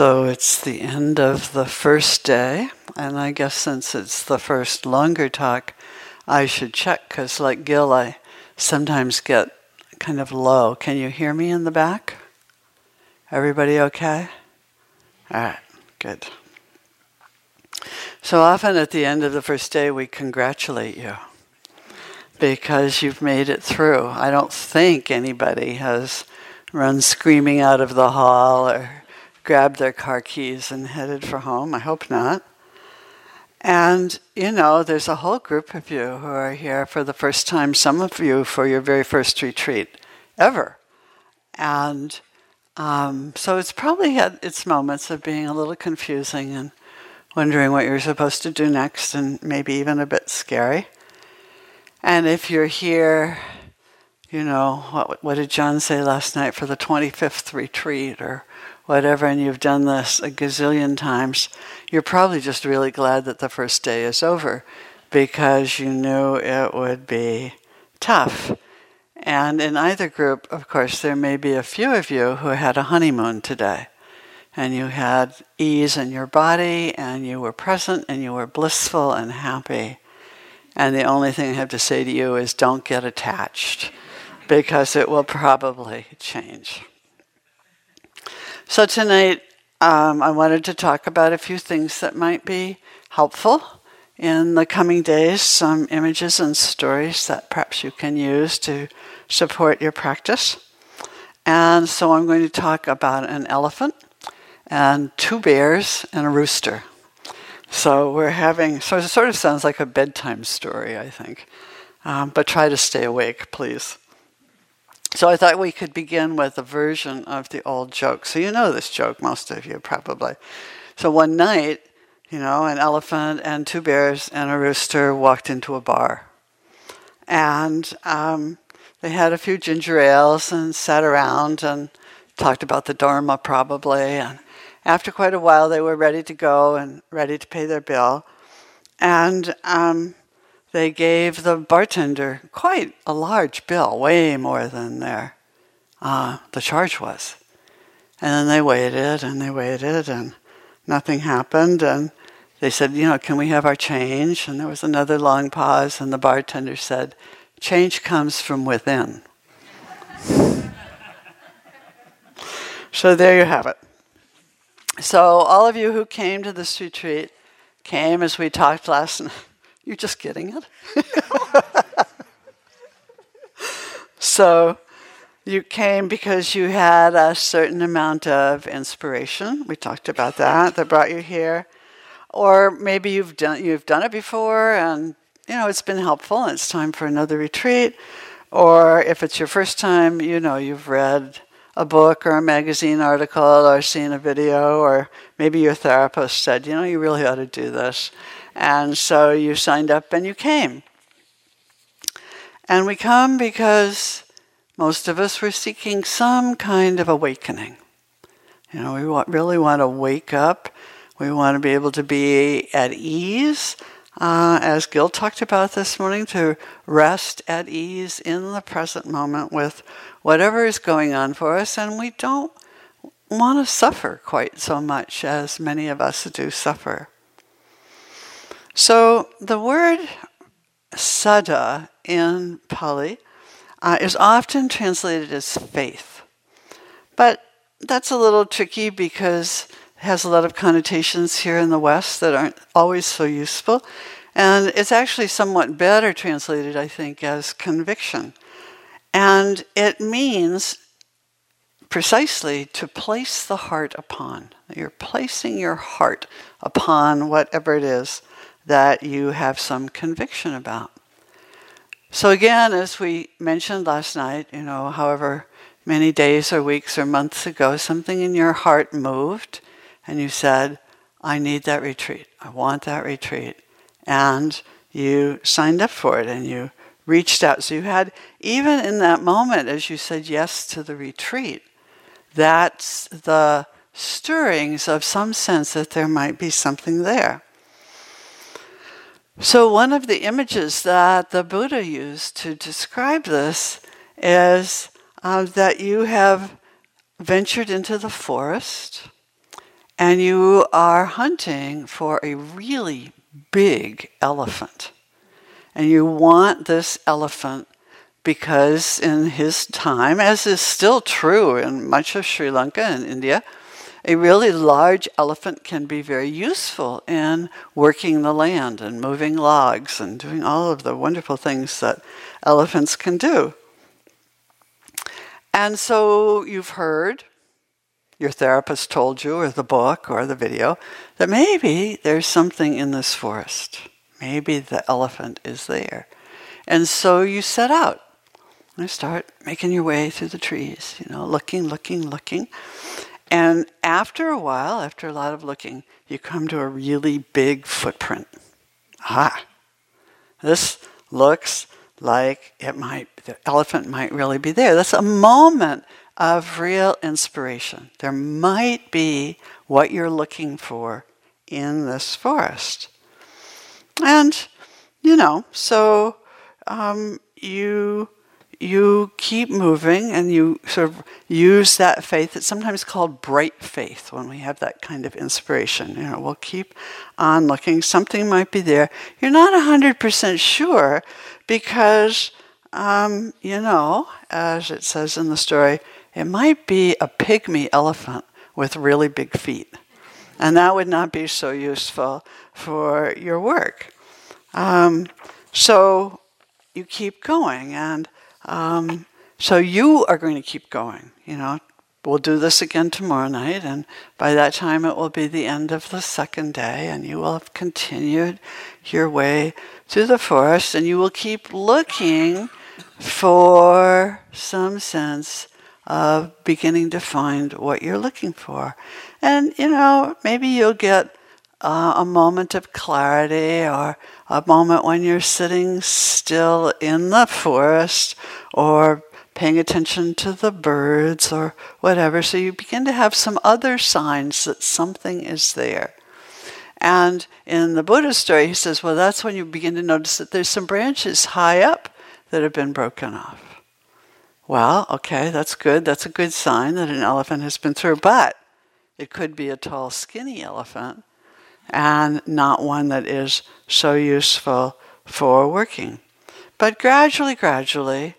So 0.00 0.24
it's 0.24 0.58
the 0.58 0.80
end 0.80 1.20
of 1.20 1.52
the 1.52 1.66
first 1.66 2.24
day, 2.24 2.70
and 2.96 3.18
I 3.18 3.32
guess 3.32 3.54
since 3.54 3.94
it's 3.94 4.24
the 4.24 4.38
first 4.38 4.86
longer 4.86 5.28
talk, 5.28 5.74
I 6.26 6.46
should 6.46 6.72
check 6.72 7.10
because, 7.10 7.38
like 7.38 7.66
Gil, 7.66 7.92
I 7.92 8.16
sometimes 8.56 9.20
get 9.20 9.50
kind 9.98 10.18
of 10.18 10.32
low. 10.32 10.74
Can 10.74 10.96
you 10.96 11.10
hear 11.10 11.34
me 11.34 11.50
in 11.50 11.64
the 11.64 11.70
back? 11.70 12.14
Everybody 13.30 13.78
okay? 13.78 14.30
All 15.30 15.42
right, 15.42 15.58
good. 15.98 16.26
So 18.22 18.40
often 18.40 18.78
at 18.78 18.92
the 18.92 19.04
end 19.04 19.22
of 19.22 19.34
the 19.34 19.42
first 19.42 19.70
day, 19.70 19.90
we 19.90 20.06
congratulate 20.06 20.96
you 20.96 21.16
because 22.38 23.02
you've 23.02 23.20
made 23.20 23.50
it 23.50 23.62
through. 23.62 24.06
I 24.06 24.30
don't 24.30 24.50
think 24.50 25.10
anybody 25.10 25.74
has 25.74 26.24
run 26.72 27.02
screaming 27.02 27.60
out 27.60 27.82
of 27.82 27.94
the 27.94 28.12
hall 28.12 28.66
or 28.66 29.00
grabbed 29.44 29.78
their 29.78 29.92
car 29.92 30.20
keys 30.20 30.70
and 30.70 30.88
headed 30.88 31.24
for 31.24 31.40
home. 31.40 31.74
I 31.74 31.78
hope 31.78 32.10
not. 32.10 32.42
And, 33.60 34.18
you 34.34 34.52
know, 34.52 34.82
there's 34.82 35.08
a 35.08 35.16
whole 35.16 35.38
group 35.38 35.74
of 35.74 35.90
you 35.90 36.16
who 36.16 36.26
are 36.26 36.54
here 36.54 36.86
for 36.86 37.04
the 37.04 37.12
first 37.12 37.46
time, 37.46 37.74
some 37.74 38.00
of 38.00 38.18
you 38.18 38.44
for 38.44 38.66
your 38.66 38.80
very 38.80 39.04
first 39.04 39.42
retreat 39.42 39.88
ever. 40.38 40.78
And 41.54 42.18
um, 42.76 43.34
so 43.36 43.58
it's 43.58 43.72
probably 43.72 44.14
had 44.14 44.38
its 44.42 44.64
moments 44.64 45.10
of 45.10 45.22
being 45.22 45.46
a 45.46 45.52
little 45.52 45.76
confusing 45.76 46.54
and 46.54 46.70
wondering 47.36 47.70
what 47.70 47.84
you're 47.84 48.00
supposed 48.00 48.42
to 48.42 48.50
do 48.50 48.70
next 48.70 49.14
and 49.14 49.42
maybe 49.42 49.74
even 49.74 50.00
a 50.00 50.06
bit 50.06 50.30
scary. 50.30 50.88
And 52.02 52.26
if 52.26 52.50
you're 52.50 52.66
here, 52.66 53.38
you 54.30 54.42
know, 54.42 54.84
what, 54.90 55.22
what 55.22 55.34
did 55.34 55.50
John 55.50 55.80
say 55.80 56.02
last 56.02 56.34
night 56.34 56.54
for 56.54 56.64
the 56.64 56.76
25th 56.76 57.52
retreat 57.52 58.22
or 58.22 58.44
whatever, 58.86 59.26
and 59.26 59.40
you've 59.40 59.60
done 59.60 59.84
this 59.84 60.20
a 60.20 60.30
gazillion 60.30 60.96
times, 60.96 61.48
you're 61.90 62.02
probably 62.02 62.40
just 62.40 62.64
really 62.64 62.90
glad 62.90 63.24
that 63.24 63.38
the 63.38 63.48
first 63.48 63.82
day 63.82 64.04
is 64.04 64.22
over 64.22 64.64
because 65.10 65.78
you 65.78 65.90
knew 65.92 66.36
it 66.36 66.74
would 66.74 67.06
be 67.06 67.54
tough. 68.00 68.52
And 69.16 69.60
in 69.60 69.76
either 69.76 70.08
group, 70.08 70.46
of 70.50 70.68
course, 70.68 71.02
there 71.02 71.16
may 71.16 71.36
be 71.36 71.52
a 71.52 71.62
few 71.62 71.94
of 71.94 72.10
you 72.10 72.36
who 72.36 72.48
had 72.48 72.76
a 72.76 72.84
honeymoon 72.84 73.42
today. 73.42 73.88
And 74.56 74.74
you 74.74 74.86
had 74.86 75.34
ease 75.58 75.96
in 75.96 76.10
your 76.10 76.26
body, 76.26 76.92
and 76.96 77.24
you 77.24 77.40
were 77.40 77.52
present, 77.52 78.04
and 78.08 78.22
you 78.22 78.32
were 78.32 78.46
blissful 78.46 79.12
and 79.12 79.30
happy. 79.30 79.98
And 80.74 80.96
the 80.96 81.04
only 81.04 81.32
thing 81.32 81.50
I 81.50 81.54
have 81.54 81.68
to 81.68 81.78
say 81.78 82.02
to 82.02 82.10
you 82.10 82.34
is 82.34 82.54
don't 82.54 82.84
get 82.84 83.04
attached, 83.04 83.92
because 84.48 84.96
it 84.96 85.08
will 85.08 85.22
probably 85.22 86.06
change. 86.18 86.82
So 88.70 88.86
tonight, 88.86 89.42
um, 89.80 90.22
I 90.22 90.30
wanted 90.30 90.64
to 90.66 90.74
talk 90.74 91.08
about 91.08 91.32
a 91.32 91.38
few 91.38 91.58
things 91.58 91.98
that 91.98 92.14
might 92.14 92.44
be 92.44 92.78
helpful 93.08 93.64
in 94.16 94.54
the 94.54 94.64
coming 94.64 95.02
days, 95.02 95.42
some 95.42 95.88
images 95.90 96.38
and 96.38 96.56
stories 96.56 97.26
that 97.26 97.50
perhaps 97.50 97.82
you 97.82 97.90
can 97.90 98.16
use 98.16 98.60
to 98.60 98.86
support 99.28 99.82
your 99.82 99.90
practice. 99.90 100.56
And 101.44 101.88
so 101.88 102.12
I'm 102.12 102.26
going 102.26 102.42
to 102.42 102.48
talk 102.48 102.86
about 102.86 103.28
an 103.28 103.44
elephant 103.48 103.96
and 104.68 105.10
two 105.16 105.40
bears 105.40 106.06
and 106.12 106.24
a 106.24 106.30
rooster. 106.30 106.84
So 107.72 108.12
we're 108.12 108.30
having, 108.30 108.80
so 108.80 108.98
it 108.98 109.02
sort 109.08 109.28
of 109.28 109.34
sounds 109.34 109.64
like 109.64 109.80
a 109.80 109.84
bedtime 109.84 110.44
story, 110.44 110.96
I 110.96 111.10
think. 111.10 111.48
Um, 112.04 112.30
but 112.30 112.46
try 112.46 112.68
to 112.68 112.76
stay 112.76 113.02
awake, 113.02 113.50
please. 113.50 113.98
So 115.14 115.28
I 115.28 115.36
thought 115.36 115.58
we 115.58 115.72
could 115.72 115.92
begin 115.92 116.36
with 116.36 116.56
a 116.56 116.62
version 116.62 117.24
of 117.24 117.48
the 117.48 117.62
old 117.64 117.90
joke. 117.90 118.24
So 118.24 118.38
you 118.38 118.52
know 118.52 118.70
this 118.70 118.90
joke, 118.90 119.20
most 119.20 119.50
of 119.50 119.66
you 119.66 119.80
probably. 119.80 120.34
So 120.96 121.10
one 121.10 121.36
night, 121.36 121.80
you 122.30 122.38
know, 122.38 122.66
an 122.66 122.78
elephant 122.78 123.40
and 123.44 123.66
two 123.66 123.80
bears 123.80 124.28
and 124.28 124.50
a 124.50 124.58
rooster 124.58 125.14
walked 125.14 125.50
into 125.50 125.74
a 125.74 125.80
bar. 125.80 126.26
And 127.26 127.92
um, 128.04 128.58
they 129.00 129.10
had 129.10 129.32
a 129.32 129.38
few 129.38 129.58
ginger 129.58 129.98
ales 129.98 130.52
and 130.52 130.74
sat 130.74 131.02
around 131.02 131.64
and 131.64 131.90
talked 132.36 132.62
about 132.62 132.84
the 132.84 132.94
Dharma 132.94 133.36
probably. 133.36 134.02
And 134.02 134.38
after 134.84 135.10
quite 135.10 135.34
a 135.34 135.40
while, 135.40 135.68
they 135.68 135.80
were 135.80 135.96
ready 135.96 136.22
to 136.22 136.34
go 136.34 136.76
and 136.76 137.02
ready 137.10 137.36
to 137.36 137.46
pay 137.48 137.66
their 137.66 137.80
bill. 137.80 138.24
And 139.00 139.54
um, 139.64 140.14
they 140.72 140.90
gave 140.90 141.42
the 141.42 141.56
bartender 141.56 142.42
quite 142.52 142.94
a 143.06 143.12
large 143.12 143.66
bill, 143.66 143.98
way 143.98 144.36
more 144.36 144.68
than 144.68 145.00
their 145.00 145.36
uh, 146.00 146.38
the 146.52 146.60
charge 146.60 147.00
was. 147.00 147.36
And 148.20 148.30
then 148.32 148.46
they 148.48 148.60
waited 148.60 149.24
and 149.24 149.40
they 149.40 149.50
waited 149.50 150.08
and 150.08 150.34
nothing 150.86 151.20
happened 151.20 151.82
and 151.82 152.12
they 152.60 152.70
said, 152.70 152.92
you 152.92 153.08
know, 153.08 153.18
can 153.18 153.36
we 153.36 153.48
have 153.48 153.64
our 153.64 153.74
change? 153.74 154.46
And 154.46 154.60
there 154.60 154.68
was 154.68 154.84
another 154.84 155.18
long 155.18 155.50
pause 155.50 156.00
and 156.00 156.12
the 156.12 156.18
bartender 156.18 156.76
said, 156.76 157.14
change 157.58 158.02
comes 158.02 158.40
from 158.40 158.64
within. 158.64 159.22
so 162.92 163.14
there 163.14 163.38
you 163.38 163.44
have 163.44 163.66
it. 163.66 163.78
So 165.00 165.20
all 165.22 165.66
of 165.66 165.76
you 165.76 165.92
who 165.92 166.04
came 166.04 166.42
to 166.42 166.52
this 166.52 166.80
retreat 166.80 167.30
came 167.82 168.22
as 168.22 168.38
we 168.38 168.50
talked 168.50 168.86
last 168.86 169.20
night 169.22 169.32
you're 169.90 169.96
just 169.96 170.20
getting 170.20 170.56
it. 170.56 171.04
so 174.20 174.78
you 175.44 175.64
came 175.64 176.06
because 176.06 176.54
you 176.54 176.68
had 176.68 177.16
a 177.16 177.34
certain 177.34 177.82
amount 177.82 178.28
of 178.28 178.68
inspiration. 178.68 179.64
We 179.66 179.74
talked 179.74 180.08
about 180.08 180.36
that 180.36 180.76
that 180.76 180.88
brought 180.88 181.10
you 181.10 181.22
here. 181.22 181.66
Or 182.28 182.70
maybe 182.70 183.10
you've 183.10 183.36
done 183.36 183.64
you've 183.64 183.84
done 183.84 184.04
it 184.04 184.12
before 184.12 184.74
and 184.74 185.16
you 185.48 185.56
know 185.56 185.66
it's 185.66 185.82
been 185.82 185.98
helpful 185.98 186.44
and 186.44 186.52
it's 186.52 186.68
time 186.68 186.92
for 186.92 187.06
another 187.06 187.36
retreat. 187.36 187.96
Or 188.52 189.02
if 189.02 189.24
it's 189.24 189.40
your 189.40 189.48
first 189.48 189.76
time, 189.80 190.20
you 190.20 190.38
know, 190.38 190.54
you've 190.54 190.88
read 190.88 191.40
a 191.76 191.84
book 191.84 192.26
or 192.26 192.36
a 192.36 192.42
magazine 192.42 193.00
article 193.00 193.42
or 193.42 193.82
seen 193.82 194.12
a 194.12 194.18
video, 194.20 194.78
or 194.78 195.10
maybe 195.36 195.58
your 195.58 195.74
therapist 195.74 196.38
said, 196.44 196.64
you 196.64 196.74
know, 196.74 196.84
you 196.84 197.00
really 197.00 197.26
ought 197.26 197.36
to 197.36 197.46
do 197.46 197.72
this. 197.72 198.12
And 198.60 198.98
so 198.98 199.32
you 199.32 199.54
signed 199.54 199.90
up 199.90 200.12
and 200.12 200.26
you 200.26 200.34
came. 200.34 200.82
And 202.68 202.84
we 202.84 202.94
come 202.94 203.38
because 203.38 204.22
most 204.76 205.08
of 205.08 205.18
us 205.18 205.40
were 205.40 205.50
seeking 205.50 206.04
some 206.04 206.56
kind 206.56 207.00
of 207.00 207.08
awakening. 207.08 207.78
You 208.70 208.82
know, 208.82 208.94
we 208.94 209.06
want, 209.06 209.28
really 209.28 209.56
want 209.56 209.80
to 209.80 209.88
wake 209.88 210.34
up. 210.34 210.68
We 211.18 211.32
want 211.32 211.54
to 211.54 211.58
be 211.58 211.70
able 211.70 211.90
to 211.92 212.02
be 212.02 212.68
at 212.74 212.92
ease, 212.92 213.76
uh, 214.20 214.58
as 214.60 214.84
Gil 214.84 215.08
talked 215.08 215.40
about 215.40 215.72
this 215.72 215.98
morning, 215.98 216.26
to 216.26 216.58
rest 216.86 217.40
at 217.48 217.66
ease 217.66 218.20
in 218.20 218.52
the 218.52 218.60
present 218.60 219.06
moment 219.06 219.52
with 219.52 219.82
whatever 220.20 220.66
is 220.66 220.78
going 220.78 221.14
on 221.14 221.32
for 221.32 221.56
us. 221.56 221.78
And 221.78 221.98
we 221.98 222.10
don't 222.10 222.52
want 223.30 223.66
to 223.66 223.72
suffer 223.72 224.20
quite 224.22 224.60
so 224.60 224.82
much 224.82 225.24
as 225.24 225.58
many 225.58 225.88
of 225.88 226.02
us 226.02 226.24
do 226.24 226.50
suffer. 226.50 227.08
So 228.74 229.28
the 229.40 229.58
word 229.58 230.00
saddha 230.92 231.88
in 232.04 232.60
Pali 232.68 233.18
uh, 233.82 233.98
is 234.00 234.16
often 234.16 234.68
translated 234.68 235.32
as 235.32 235.56
faith. 235.56 236.22
But 237.16 237.42
that's 237.80 238.10
a 238.10 238.18
little 238.18 238.46
tricky 238.46 238.90
because 238.90 239.66
it 239.96 240.04
has 240.04 240.24
a 240.24 240.28
lot 240.28 240.44
of 240.44 240.54
connotations 240.54 241.38
here 241.38 241.58
in 241.58 241.70
the 241.70 241.78
West 241.78 242.20
that 242.20 242.34
aren't 242.34 242.58
always 242.74 243.06
so 243.06 243.24
useful. 243.24 243.84
And 244.34 244.72
it's 244.76 244.92
actually 244.92 245.26
somewhat 245.26 245.76
better 245.76 246.12
translated, 246.12 246.76
I 246.76 246.88
think, 246.88 247.24
as 247.24 247.52
conviction. 247.52 248.34
And 249.12 249.64
it 249.74 250.00
means 250.00 250.78
precisely 251.88 252.64
to 252.66 252.86
place 252.86 253.44
the 253.44 253.56
heart 253.56 253.94
upon. 253.98 254.50
You're 254.74 254.90
placing 254.90 255.58
your 255.58 255.74
heart 255.74 256.26
upon 256.62 257.28
whatever 257.28 257.76
it 257.76 257.82
is 257.82 258.22
that 258.70 259.02
you 259.02 259.30
have 259.30 259.58
some 259.58 259.88
conviction 259.88 260.54
about. 260.54 260.92
So, 262.12 262.30
again, 262.30 262.72
as 262.72 263.00
we 263.00 263.30
mentioned 263.40 263.84
last 263.84 264.14
night, 264.14 264.46
you 264.52 264.62
know, 264.62 264.90
however 264.90 265.46
many 265.84 266.12
days 266.12 266.52
or 266.52 266.62
weeks 266.62 266.96
or 266.96 267.04
months 267.04 267.48
ago, 267.48 267.76
something 267.76 268.20
in 268.20 268.32
your 268.36 268.52
heart 268.52 268.94
moved 268.94 269.60
and 270.06 270.20
you 270.20 270.28
said, 270.28 270.78
I 271.20 271.40
need 271.40 271.64
that 271.64 271.82
retreat. 271.82 272.28
I 272.40 272.50
want 272.50 272.82
that 272.82 273.04
retreat. 273.04 273.56
And 274.06 274.62
you 274.92 275.40
signed 275.42 275.82
up 275.82 275.90
for 275.90 276.20
it 276.20 276.28
and 276.28 276.46
you 276.46 276.70
reached 277.06 277.42
out. 277.42 277.64
So, 277.64 277.74
you 277.74 277.82
had, 277.82 278.12
even 278.38 278.84
in 278.84 278.98
that 279.00 279.20
moment, 279.20 279.68
as 279.68 279.90
you 279.90 279.96
said 279.96 280.28
yes 280.28 280.64
to 280.68 280.84
the 280.84 280.94
retreat, 280.94 281.62
that's 282.34 283.08
the 283.08 283.66
stirrings 283.92 284.86
of 284.86 285.02
some 285.02 285.32
sense 285.32 285.72
that 285.72 285.90
there 285.90 286.06
might 286.06 286.38
be 286.38 286.50
something 286.50 287.02
there. 287.02 287.42
So, 289.42 289.72
one 289.72 289.94
of 289.94 290.06
the 290.06 290.24
images 290.24 290.82
that 290.82 291.30
the 291.30 291.42
Buddha 291.42 291.82
used 291.82 292.36
to 292.42 292.54
describe 292.54 293.24
this 293.24 293.80
is 294.18 294.90
uh, 295.22 295.44
that 295.44 295.80
you 295.80 296.00
have 296.00 296.58
ventured 297.18 297.70
into 297.70 297.96
the 297.96 298.10
forest 298.10 299.08
and 299.98 300.20
you 300.20 300.66
are 300.74 301.06
hunting 301.06 301.86
for 301.86 302.20
a 302.22 302.34
really 302.34 303.12
big 303.50 304.10
elephant. 304.20 304.92
And 305.74 305.88
you 305.88 306.04
want 306.04 306.66
this 306.66 306.98
elephant 307.06 307.66
because, 308.22 308.98
in 308.98 309.30
his 309.30 309.64
time, 309.64 310.20
as 310.20 310.46
is 310.46 310.60
still 310.60 311.00
true 311.00 311.56
in 311.56 311.88
much 311.88 312.14
of 312.14 312.26
Sri 312.26 312.50
Lanka 312.50 312.84
and 312.84 313.06
India, 313.06 313.42
a 314.10 314.16
really 314.16 314.50
large 314.50 315.08
elephant 315.16 315.62
can 315.62 315.86
be 315.86 316.02
very 316.02 316.28
useful 316.28 317.00
in 317.06 317.48
working 317.76 318.22
the 318.22 318.34
land 318.34 318.80
and 318.80 319.00
moving 319.00 319.36
logs 319.36 320.00
and 320.00 320.18
doing 320.18 320.42
all 320.42 320.72
of 320.72 320.82
the 320.82 320.96
wonderful 320.96 321.36
things 321.36 321.78
that 321.78 322.02
elephants 322.42 322.96
can 322.96 323.16
do. 323.16 323.54
And 325.54 325.78
so 325.78 326.44
you've 326.44 326.70
heard, 326.70 327.22
your 328.18 328.32
therapist 328.32 328.90
told 328.90 329.22
you, 329.22 329.36
or 329.36 329.48
the 329.48 329.62
book, 329.62 330.10
or 330.10 330.26
the 330.26 330.34
video, 330.34 330.76
that 331.18 331.28
maybe 331.28 331.96
there's 332.02 332.26
something 332.26 332.74
in 332.74 332.90
this 332.90 333.14
forest. 333.14 333.78
Maybe 334.20 334.58
the 334.58 334.82
elephant 334.90 335.38
is 335.44 335.68
there. 335.68 336.08
And 336.66 336.88
so 336.88 337.22
you 337.22 337.42
set 337.42 337.70
out. 337.70 338.00
You 338.76 338.88
start 338.88 339.30
making 339.46 339.70
your 339.70 339.84
way 339.84 340.10
through 340.10 340.28
the 340.28 340.38
trees, 340.38 340.96
you 340.98 341.14
know, 341.14 341.24
looking, 341.24 341.62
looking, 341.68 342.02
looking. 342.02 342.48
And 343.30 343.66
after 343.84 344.28
a 344.28 344.38
while, 344.38 344.80
after 344.80 345.06
a 345.06 345.12
lot 345.12 345.34
of 345.34 345.44
looking, 345.44 345.84
you 346.08 346.18
come 346.18 346.48
to 346.48 346.58
a 346.58 346.66
really 346.66 347.18
big 347.18 347.64
footprint. 347.66 348.26
Ah, 349.08 349.44
this 350.42 350.78
looks 351.10 351.66
like 352.00 352.54
it 352.58 352.76
might, 352.76 353.08
the 353.24 353.36
elephant 353.46 353.86
might 353.86 354.12
really 354.12 354.38
be 354.38 354.52
there. 354.52 354.74
That's 354.74 354.92
a 354.92 355.02
moment 355.02 355.84
of 356.16 356.58
real 356.58 356.96
inspiration. 357.02 357.90
There 358.00 358.12
might 358.12 358.90
be 358.90 359.38
what 359.66 359.90
you're 359.90 360.10
looking 360.10 360.56
for 360.56 361.06
in 361.46 361.86
this 361.86 362.16
forest. 362.16 362.88
And, 364.02 364.48
you 365.02 365.16
know, 365.16 365.44
so 365.50 366.16
um, 366.66 367.20
you 367.36 368.08
you 368.60 369.10
keep 369.16 369.48
moving 369.48 370.12
and 370.12 370.30
you 370.30 370.60
sort 370.66 370.90
of 370.90 371.02
use 371.26 371.78
that 371.78 372.04
faith. 372.04 372.36
It's 372.36 372.46
sometimes 372.46 372.84
called 372.84 373.22
bright 373.22 373.64
faith 373.64 374.12
when 374.12 374.28
we 374.28 374.38
have 374.38 374.60
that 374.60 374.82
kind 374.82 375.06
of 375.06 375.16
inspiration. 375.16 375.96
You 375.96 376.02
know, 376.02 376.20
we'll 376.20 376.34
keep 376.34 376.74
on 377.16 377.46
looking. 377.46 377.80
Something 377.80 378.28
might 378.28 378.50
be 378.50 378.60
there. 378.60 378.90
You're 379.18 379.30
not 379.30 379.54
100% 379.54 380.38
sure 380.38 381.02
because, 381.46 382.32
um, 382.74 383.32
you 383.40 383.62
know, 383.62 384.08
as 384.28 384.70
it 384.70 384.84
says 384.84 385.16
in 385.16 385.30
the 385.30 385.38
story, 385.38 385.80
it 386.14 386.24
might 386.24 386.66
be 386.66 386.96
a 387.00 387.08
pygmy 387.08 387.70
elephant 387.72 388.26
with 388.54 388.76
really 388.76 389.08
big 389.08 389.32
feet. 389.38 389.74
And 390.38 390.56
that 390.58 390.74
would 390.74 390.88
not 390.88 391.12
be 391.12 391.26
so 391.26 391.50
useful 391.50 392.26
for 392.52 393.14
your 393.16 393.40
work. 393.40 393.94
Um, 394.52 395.06
so 395.52 396.20
you 396.74 396.84
keep 396.84 397.24
going 397.24 397.74
and 397.74 398.08
um, 398.44 399.06
so 399.38 399.56
you 399.56 400.04
are 400.06 400.18
going 400.18 400.34
to 400.34 400.42
keep 400.42 400.70
going. 400.70 401.12
You 401.24 401.36
know, 401.36 401.58
we'll 402.04 402.18
do 402.18 402.38
this 402.38 402.62
again 402.62 402.90
tomorrow 402.90 403.28
night, 403.28 403.64
and 403.64 403.86
by 404.18 404.34
that 404.34 404.54
time 404.54 404.84
it 404.84 404.96
will 404.96 405.10
be 405.10 405.26
the 405.26 405.46
end 405.46 405.72
of 405.72 405.90
the 405.90 406.00
second 406.00 406.54
day, 406.54 406.88
and 406.88 407.04
you 407.06 407.18
will 407.18 407.34
have 407.34 407.54
continued 407.54 408.40
your 408.84 409.08
way 409.08 409.54
through 409.86 410.06
the 410.06 410.18
forest, 410.18 410.74
and 410.74 410.86
you 410.86 410.98
will 410.98 411.10
keep 411.10 411.52
looking 411.52 412.48
for 412.98 414.20
some 414.32 414.78
sense 414.78 415.48
of 415.86 416.32
beginning 416.44 416.90
to 416.90 417.00
find 417.00 417.52
what 417.54 417.82
you're 417.82 417.98
looking 417.98 418.32
for. 418.32 418.76
And, 419.20 419.52
you 419.58 419.68
know, 419.68 420.16
maybe 420.22 420.46
you'll 420.46 420.74
get 420.74 421.16
uh, 421.60 421.94
a 421.96 422.04
moment 422.04 422.54
of 422.54 422.72
clarity 422.72 423.66
or 423.66 423.98
a 424.30 424.44
moment 424.46 424.84
when 424.84 425.02
you're 425.02 425.20
sitting 425.20 425.80
still 425.80 426.72
in 426.80 427.10
the 427.10 427.26
forest 427.26 428.14
or 428.54 429.02
paying 429.34 429.58
attention 429.58 430.14
to 430.14 430.32
the 430.32 430.52
birds 430.52 431.32
or 431.32 431.54
whatever. 431.80 432.22
So 432.22 432.38
you 432.38 432.52
begin 432.52 432.84
to 432.84 432.92
have 432.92 433.14
some 433.14 433.40
other 433.42 433.76
signs 433.76 434.44
that 434.44 434.62
something 434.62 435.22
is 435.24 435.54
there. 435.54 435.94
And 436.76 437.26
in 437.44 437.74
the 437.74 437.82
Buddha 437.82 438.14
story, 438.14 438.46
he 438.46 438.54
says, 438.54 438.82
well, 438.82 438.94
that's 438.94 439.24
when 439.24 439.34
you 439.34 439.44
begin 439.44 439.74
to 439.74 439.82
notice 439.82 440.16
that 440.18 440.30
there's 440.30 440.48
some 440.48 440.64
branches 440.64 441.26
high 441.26 441.60
up 441.60 441.94
that 442.30 442.42
have 442.42 442.52
been 442.52 442.72
broken 442.72 443.14
off. 443.14 443.60
Well, 444.46 444.86
okay, 444.90 445.30
that's 445.30 445.56
good. 445.56 445.84
That's 445.84 446.06
a 446.06 446.10
good 446.10 446.32
sign 446.32 446.76
that 446.76 446.88
an 446.88 447.02
elephant 447.02 447.42
has 447.42 447.56
been 447.56 447.74
through. 447.74 447.96
But 447.96 448.36
it 448.96 449.10
could 449.10 449.34
be 449.34 449.48
a 449.48 449.56
tall, 449.56 449.90
skinny 449.90 450.40
elephant 450.40 451.02
and 451.72 452.20
not 452.26 452.62
one 452.62 452.88
that 452.88 453.06
is 453.06 453.42
so 453.66 453.94
useful 453.94 454.76
for 455.04 455.48
working. 455.48 456.00
But 456.58 456.78
gradually, 456.78 457.34
gradually, 457.34 458.16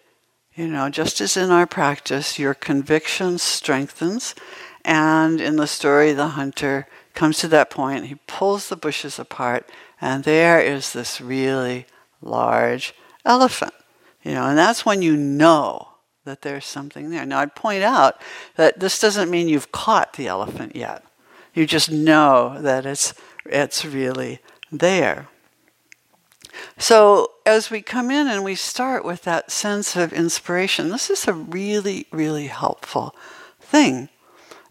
you 0.56 0.68
know, 0.68 0.90
just 0.90 1.22
as 1.22 1.38
in 1.38 1.52
our 1.52 1.68
practice, 1.68 2.40
your 2.40 2.54
conviction 2.54 3.38
strengthens. 3.38 4.36
And 4.84 5.40
in 5.40 5.56
the 5.56 5.68
story, 5.68 6.14
the 6.14 6.30
hunter 6.30 6.88
comes 7.14 7.40
to 7.40 7.48
that 7.50 7.70
point, 7.70 8.06
he 8.06 8.16
pulls 8.28 8.70
the 8.70 8.76
bushes 8.76 9.20
apart, 9.20 9.70
and 10.00 10.24
there 10.24 10.60
is 10.62 10.94
this 10.94 11.22
really 11.22 11.86
large 12.22 12.94
elephant. 13.26 13.74
You 14.24 14.34
know, 14.34 14.46
and 14.46 14.58
that's 14.58 14.86
when 14.86 15.02
you 15.02 15.16
know 15.18 15.90
that 16.26 16.42
there's 16.42 16.66
something 16.66 17.10
there. 17.10 17.26
Now, 17.26 17.40
I'd 17.40 17.56
point 17.56 17.84
out 17.84 18.22
that 18.56 18.80
this 18.80 19.00
doesn't 19.00 19.32
mean 19.32 19.50
you've 19.50 19.72
caught 19.72 20.14
the 20.14 20.28
elephant 20.28 20.76
yet. 20.76 21.04
You 21.54 21.66
just 21.66 21.92
know 21.92 22.62
that 22.62 22.86
it's 22.86 23.14
it's 23.46 23.86
really 23.86 24.40
there. 24.72 25.28
So, 26.78 27.32
as 27.46 27.70
we 27.70 27.82
come 27.82 28.12
in 28.12 28.28
and 28.28 28.44
we 28.44 28.56
start 28.56 29.06
with 29.06 29.24
that 29.24 29.52
sense 29.52 29.96
of 29.96 30.12
inspiration, 30.12 30.90
this 30.90 31.10
is 31.10 31.28
a 31.28 31.34
really, 31.34 32.08
really 32.12 32.48
helpful 32.48 33.16
thing. 33.60 34.10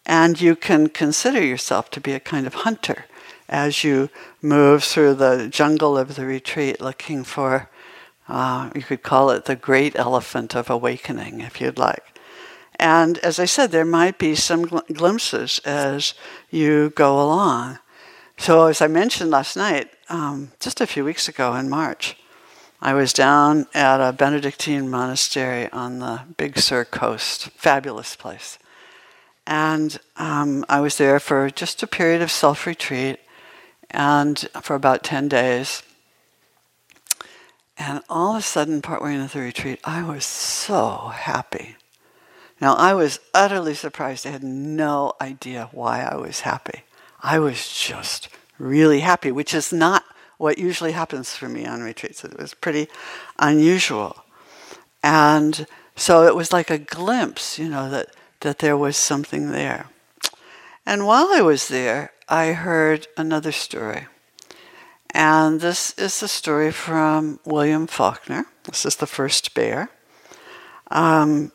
And 0.06 0.40
you 0.40 0.56
can 0.56 0.88
consider 0.88 1.42
yourself 1.42 1.90
to 1.92 2.00
be 2.00 2.12
a 2.12 2.20
kind 2.20 2.46
of 2.46 2.54
hunter 2.54 3.06
as 3.50 3.82
you 3.82 4.08
move 4.40 4.84
through 4.84 5.14
the 5.14 5.48
jungle 5.50 5.98
of 5.98 6.14
the 6.14 6.24
retreat 6.24 6.80
looking 6.80 7.24
for, 7.24 7.68
uh, 8.28 8.70
you 8.74 8.82
could 8.82 9.02
call 9.02 9.30
it 9.30 9.44
the 9.44 9.56
great 9.56 9.96
elephant 9.96 10.54
of 10.54 10.70
awakening, 10.70 11.40
if 11.40 11.60
you'd 11.60 11.78
like. 11.78 12.18
And 12.78 13.18
as 13.18 13.38
I 13.38 13.44
said, 13.44 13.72
there 13.72 13.84
might 13.84 14.18
be 14.18 14.36
some 14.36 14.66
gl- 14.66 14.96
glimpses 14.96 15.60
as 15.64 16.14
you 16.48 16.90
go 16.90 17.20
along. 17.20 17.79
So, 18.40 18.68
as 18.68 18.80
I 18.80 18.86
mentioned 18.86 19.30
last 19.30 19.54
night, 19.54 19.90
um, 20.08 20.52
just 20.60 20.80
a 20.80 20.86
few 20.86 21.04
weeks 21.04 21.28
ago 21.28 21.54
in 21.56 21.68
March, 21.68 22.16
I 22.80 22.94
was 22.94 23.12
down 23.12 23.66
at 23.74 24.00
a 24.00 24.14
Benedictine 24.14 24.88
monastery 24.88 25.70
on 25.72 25.98
the 25.98 26.22
Big 26.38 26.58
Sur 26.58 26.86
coast, 26.86 27.50
fabulous 27.50 28.16
place. 28.16 28.58
And 29.46 30.00
um, 30.16 30.64
I 30.70 30.80
was 30.80 30.96
there 30.96 31.20
for 31.20 31.50
just 31.50 31.82
a 31.82 31.86
period 31.86 32.22
of 32.22 32.30
self 32.30 32.66
retreat 32.66 33.20
and 33.90 34.38
for 34.62 34.74
about 34.74 35.04
10 35.04 35.28
days. 35.28 35.82
And 37.76 38.00
all 38.08 38.36
of 38.36 38.38
a 38.38 38.42
sudden, 38.42 38.80
partway 38.80 39.16
into 39.16 39.36
the 39.36 39.44
retreat, 39.44 39.80
I 39.84 40.02
was 40.02 40.24
so 40.24 41.12
happy. 41.12 41.76
Now, 42.58 42.72
I 42.72 42.94
was 42.94 43.20
utterly 43.34 43.74
surprised. 43.74 44.26
I 44.26 44.30
had 44.30 44.42
no 44.42 45.12
idea 45.20 45.68
why 45.72 46.00
I 46.04 46.16
was 46.16 46.40
happy. 46.40 46.84
I 47.22 47.38
was 47.38 47.68
just 47.72 48.28
really 48.58 49.00
happy, 49.00 49.30
which 49.30 49.54
is 49.54 49.72
not 49.72 50.04
what 50.38 50.58
usually 50.58 50.92
happens 50.92 51.34
for 51.34 51.48
me 51.48 51.66
on 51.66 51.82
retreats. 51.82 52.24
It 52.24 52.38
was 52.38 52.54
pretty 52.54 52.88
unusual. 53.38 54.24
And 55.02 55.66
so 55.96 56.26
it 56.26 56.34
was 56.34 56.52
like 56.52 56.70
a 56.70 56.78
glimpse, 56.78 57.58
you 57.58 57.68
know, 57.68 57.90
that, 57.90 58.08
that 58.40 58.58
there 58.58 58.76
was 58.76 58.96
something 58.96 59.52
there. 59.52 59.86
And 60.86 61.06
while 61.06 61.28
I 61.32 61.42
was 61.42 61.68
there, 61.68 62.12
I 62.28 62.52
heard 62.52 63.06
another 63.16 63.52
story. 63.52 64.06
And 65.12 65.60
this 65.60 65.92
is 65.98 66.20
the 66.20 66.28
story 66.28 66.70
from 66.70 67.40
William 67.44 67.86
Faulkner. 67.86 68.46
This 68.64 68.86
is 68.86 68.96
the 68.96 69.06
first 69.06 69.54
bear. 69.54 69.90
Um, 70.90 71.52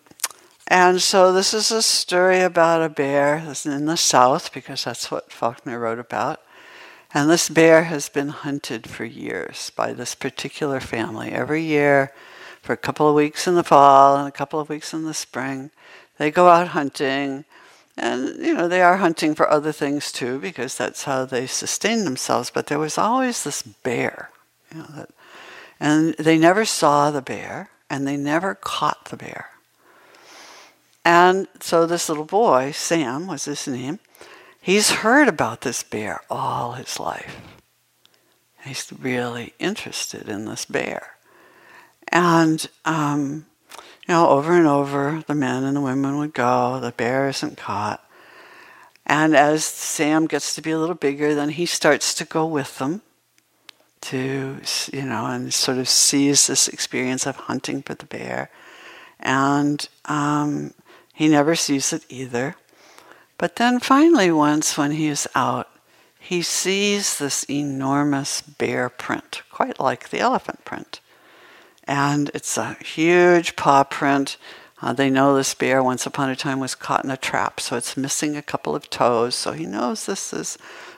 and 0.67 1.01
so 1.01 1.31
this 1.31 1.53
is 1.53 1.71
a 1.71 1.81
story 1.81 2.41
about 2.41 2.81
a 2.81 2.89
bear 2.89 3.37
in 3.65 3.85
the 3.85 3.97
south, 3.97 4.53
because 4.53 4.83
that's 4.83 5.11
what 5.11 5.31
Faulkner 5.31 5.79
wrote 5.79 5.99
about. 5.99 6.41
And 7.13 7.29
this 7.29 7.47
bear 7.47 7.83
has 7.83 8.09
been 8.09 8.29
hunted 8.29 8.89
for 8.89 9.05
years 9.05 9.71
by 9.75 9.93
this 9.93 10.15
particular 10.15 10.79
family. 10.81 11.31
Every 11.31 11.61
year, 11.61 12.11
for 12.61 12.73
a 12.73 12.77
couple 12.77 13.07
of 13.07 13.15
weeks 13.15 13.47
in 13.47 13.55
the 13.55 13.63
fall 13.63 14.17
and 14.17 14.27
a 14.27 14.31
couple 14.31 14.59
of 14.59 14.67
weeks 14.67 14.93
in 14.93 15.05
the 15.05 15.13
spring, 15.13 15.71
they 16.17 16.29
go 16.29 16.49
out 16.49 16.69
hunting. 16.69 17.45
And, 17.95 18.45
you 18.45 18.53
know, 18.53 18.67
they 18.67 18.81
are 18.81 18.97
hunting 18.97 19.33
for 19.35 19.49
other 19.49 19.71
things 19.71 20.11
too, 20.11 20.39
because 20.39 20.75
that's 20.75 21.05
how 21.05 21.23
they 21.23 21.47
sustain 21.47 22.03
themselves. 22.03 22.49
But 22.49 22.67
there 22.67 22.79
was 22.79 22.97
always 22.97 23.43
this 23.43 23.61
bear. 23.61 24.31
You 24.73 24.79
know, 24.79 24.87
that, 24.95 25.09
and 25.79 26.15
they 26.15 26.37
never 26.37 26.65
saw 26.65 27.11
the 27.11 27.21
bear, 27.21 27.69
and 27.89 28.05
they 28.05 28.17
never 28.17 28.55
caught 28.55 29.05
the 29.05 29.15
bear. 29.15 29.51
And 31.05 31.47
so 31.59 31.85
this 31.85 32.09
little 32.09 32.25
boy, 32.25 32.71
Sam 32.71 33.27
was 33.27 33.45
his 33.45 33.67
name, 33.67 33.99
he's 34.59 34.89
heard 34.89 35.27
about 35.27 35.61
this 35.61 35.83
bear 35.83 36.21
all 36.31 36.73
his 36.73 36.99
life. 36.99 37.39
He's 38.65 38.91
really 38.99 39.53
interested 39.59 40.27
in 40.27 40.45
this 40.45 40.65
bear. 40.65 41.11
And, 42.07 42.67
um, 42.83 43.45
you 43.77 44.13
know, 44.15 44.29
over 44.29 44.53
and 44.53 44.65
over, 44.65 45.23
the 45.27 45.35
men 45.35 45.63
and 45.63 45.77
the 45.77 45.81
women 45.81 46.17
would 46.17 46.33
go, 46.33 46.79
the 46.79 46.91
bear 46.91 47.29
isn't 47.29 47.57
caught. 47.57 48.03
And 49.05 49.35
as 49.35 49.63
Sam 49.63 50.25
gets 50.25 50.55
to 50.55 50.61
be 50.63 50.71
a 50.71 50.79
little 50.79 50.95
bigger, 50.95 51.35
then 51.35 51.49
he 51.49 51.67
starts 51.67 52.15
to 52.15 52.25
go 52.25 52.47
with 52.47 52.79
them 52.79 53.03
to, 54.01 54.57
you 54.91 55.03
know, 55.03 55.27
and 55.27 55.53
sort 55.53 55.77
of 55.77 55.87
sees 55.87 56.47
this 56.47 56.67
experience 56.67 57.27
of 57.27 57.35
hunting 57.35 57.83
for 57.83 57.93
the 57.93 58.05
bear. 58.07 58.49
And 59.19 59.87
um, 60.05 60.73
he 61.15 61.29
never 61.29 61.55
sees 61.55 61.93
it 61.93 62.05
either. 62.09 62.55
But 63.37 63.55
then 63.55 63.79
finally, 63.79 64.31
once 64.31 64.77
when 64.77 64.91
he 64.91 65.07
is 65.07 65.27
out, 65.33 65.69
he 66.19 66.41
sees 66.41 67.17
this 67.17 67.43
enormous 67.49 68.41
bear 68.41 68.89
print, 68.89 69.41
quite 69.49 69.79
like 69.79 70.09
the 70.09 70.19
elephant 70.19 70.65
print. 70.65 70.99
And 71.85 72.29
it's 72.33 72.57
a 72.57 72.73
huge 72.73 73.55
paw 73.55 73.83
print. 73.83 74.37
Uh, 74.81 74.91
they 74.91 75.09
know 75.09 75.35
this 75.35 75.53
bear 75.53 75.81
once 75.81 76.05
upon 76.05 76.29
a 76.29 76.35
time 76.35 76.59
was 76.59 76.75
caught 76.75 77.05
in 77.05 77.11
a 77.11 77.17
trap, 77.17 77.59
so 77.59 77.77
it's 77.77 77.95
missing 77.95 78.35
a 78.35 78.41
couple 78.41 78.75
of 78.75 78.89
toes, 78.89 79.35
so 79.35 79.53
he 79.53 79.65
knows 79.65 80.05
this 80.05 80.33
is 80.33 80.57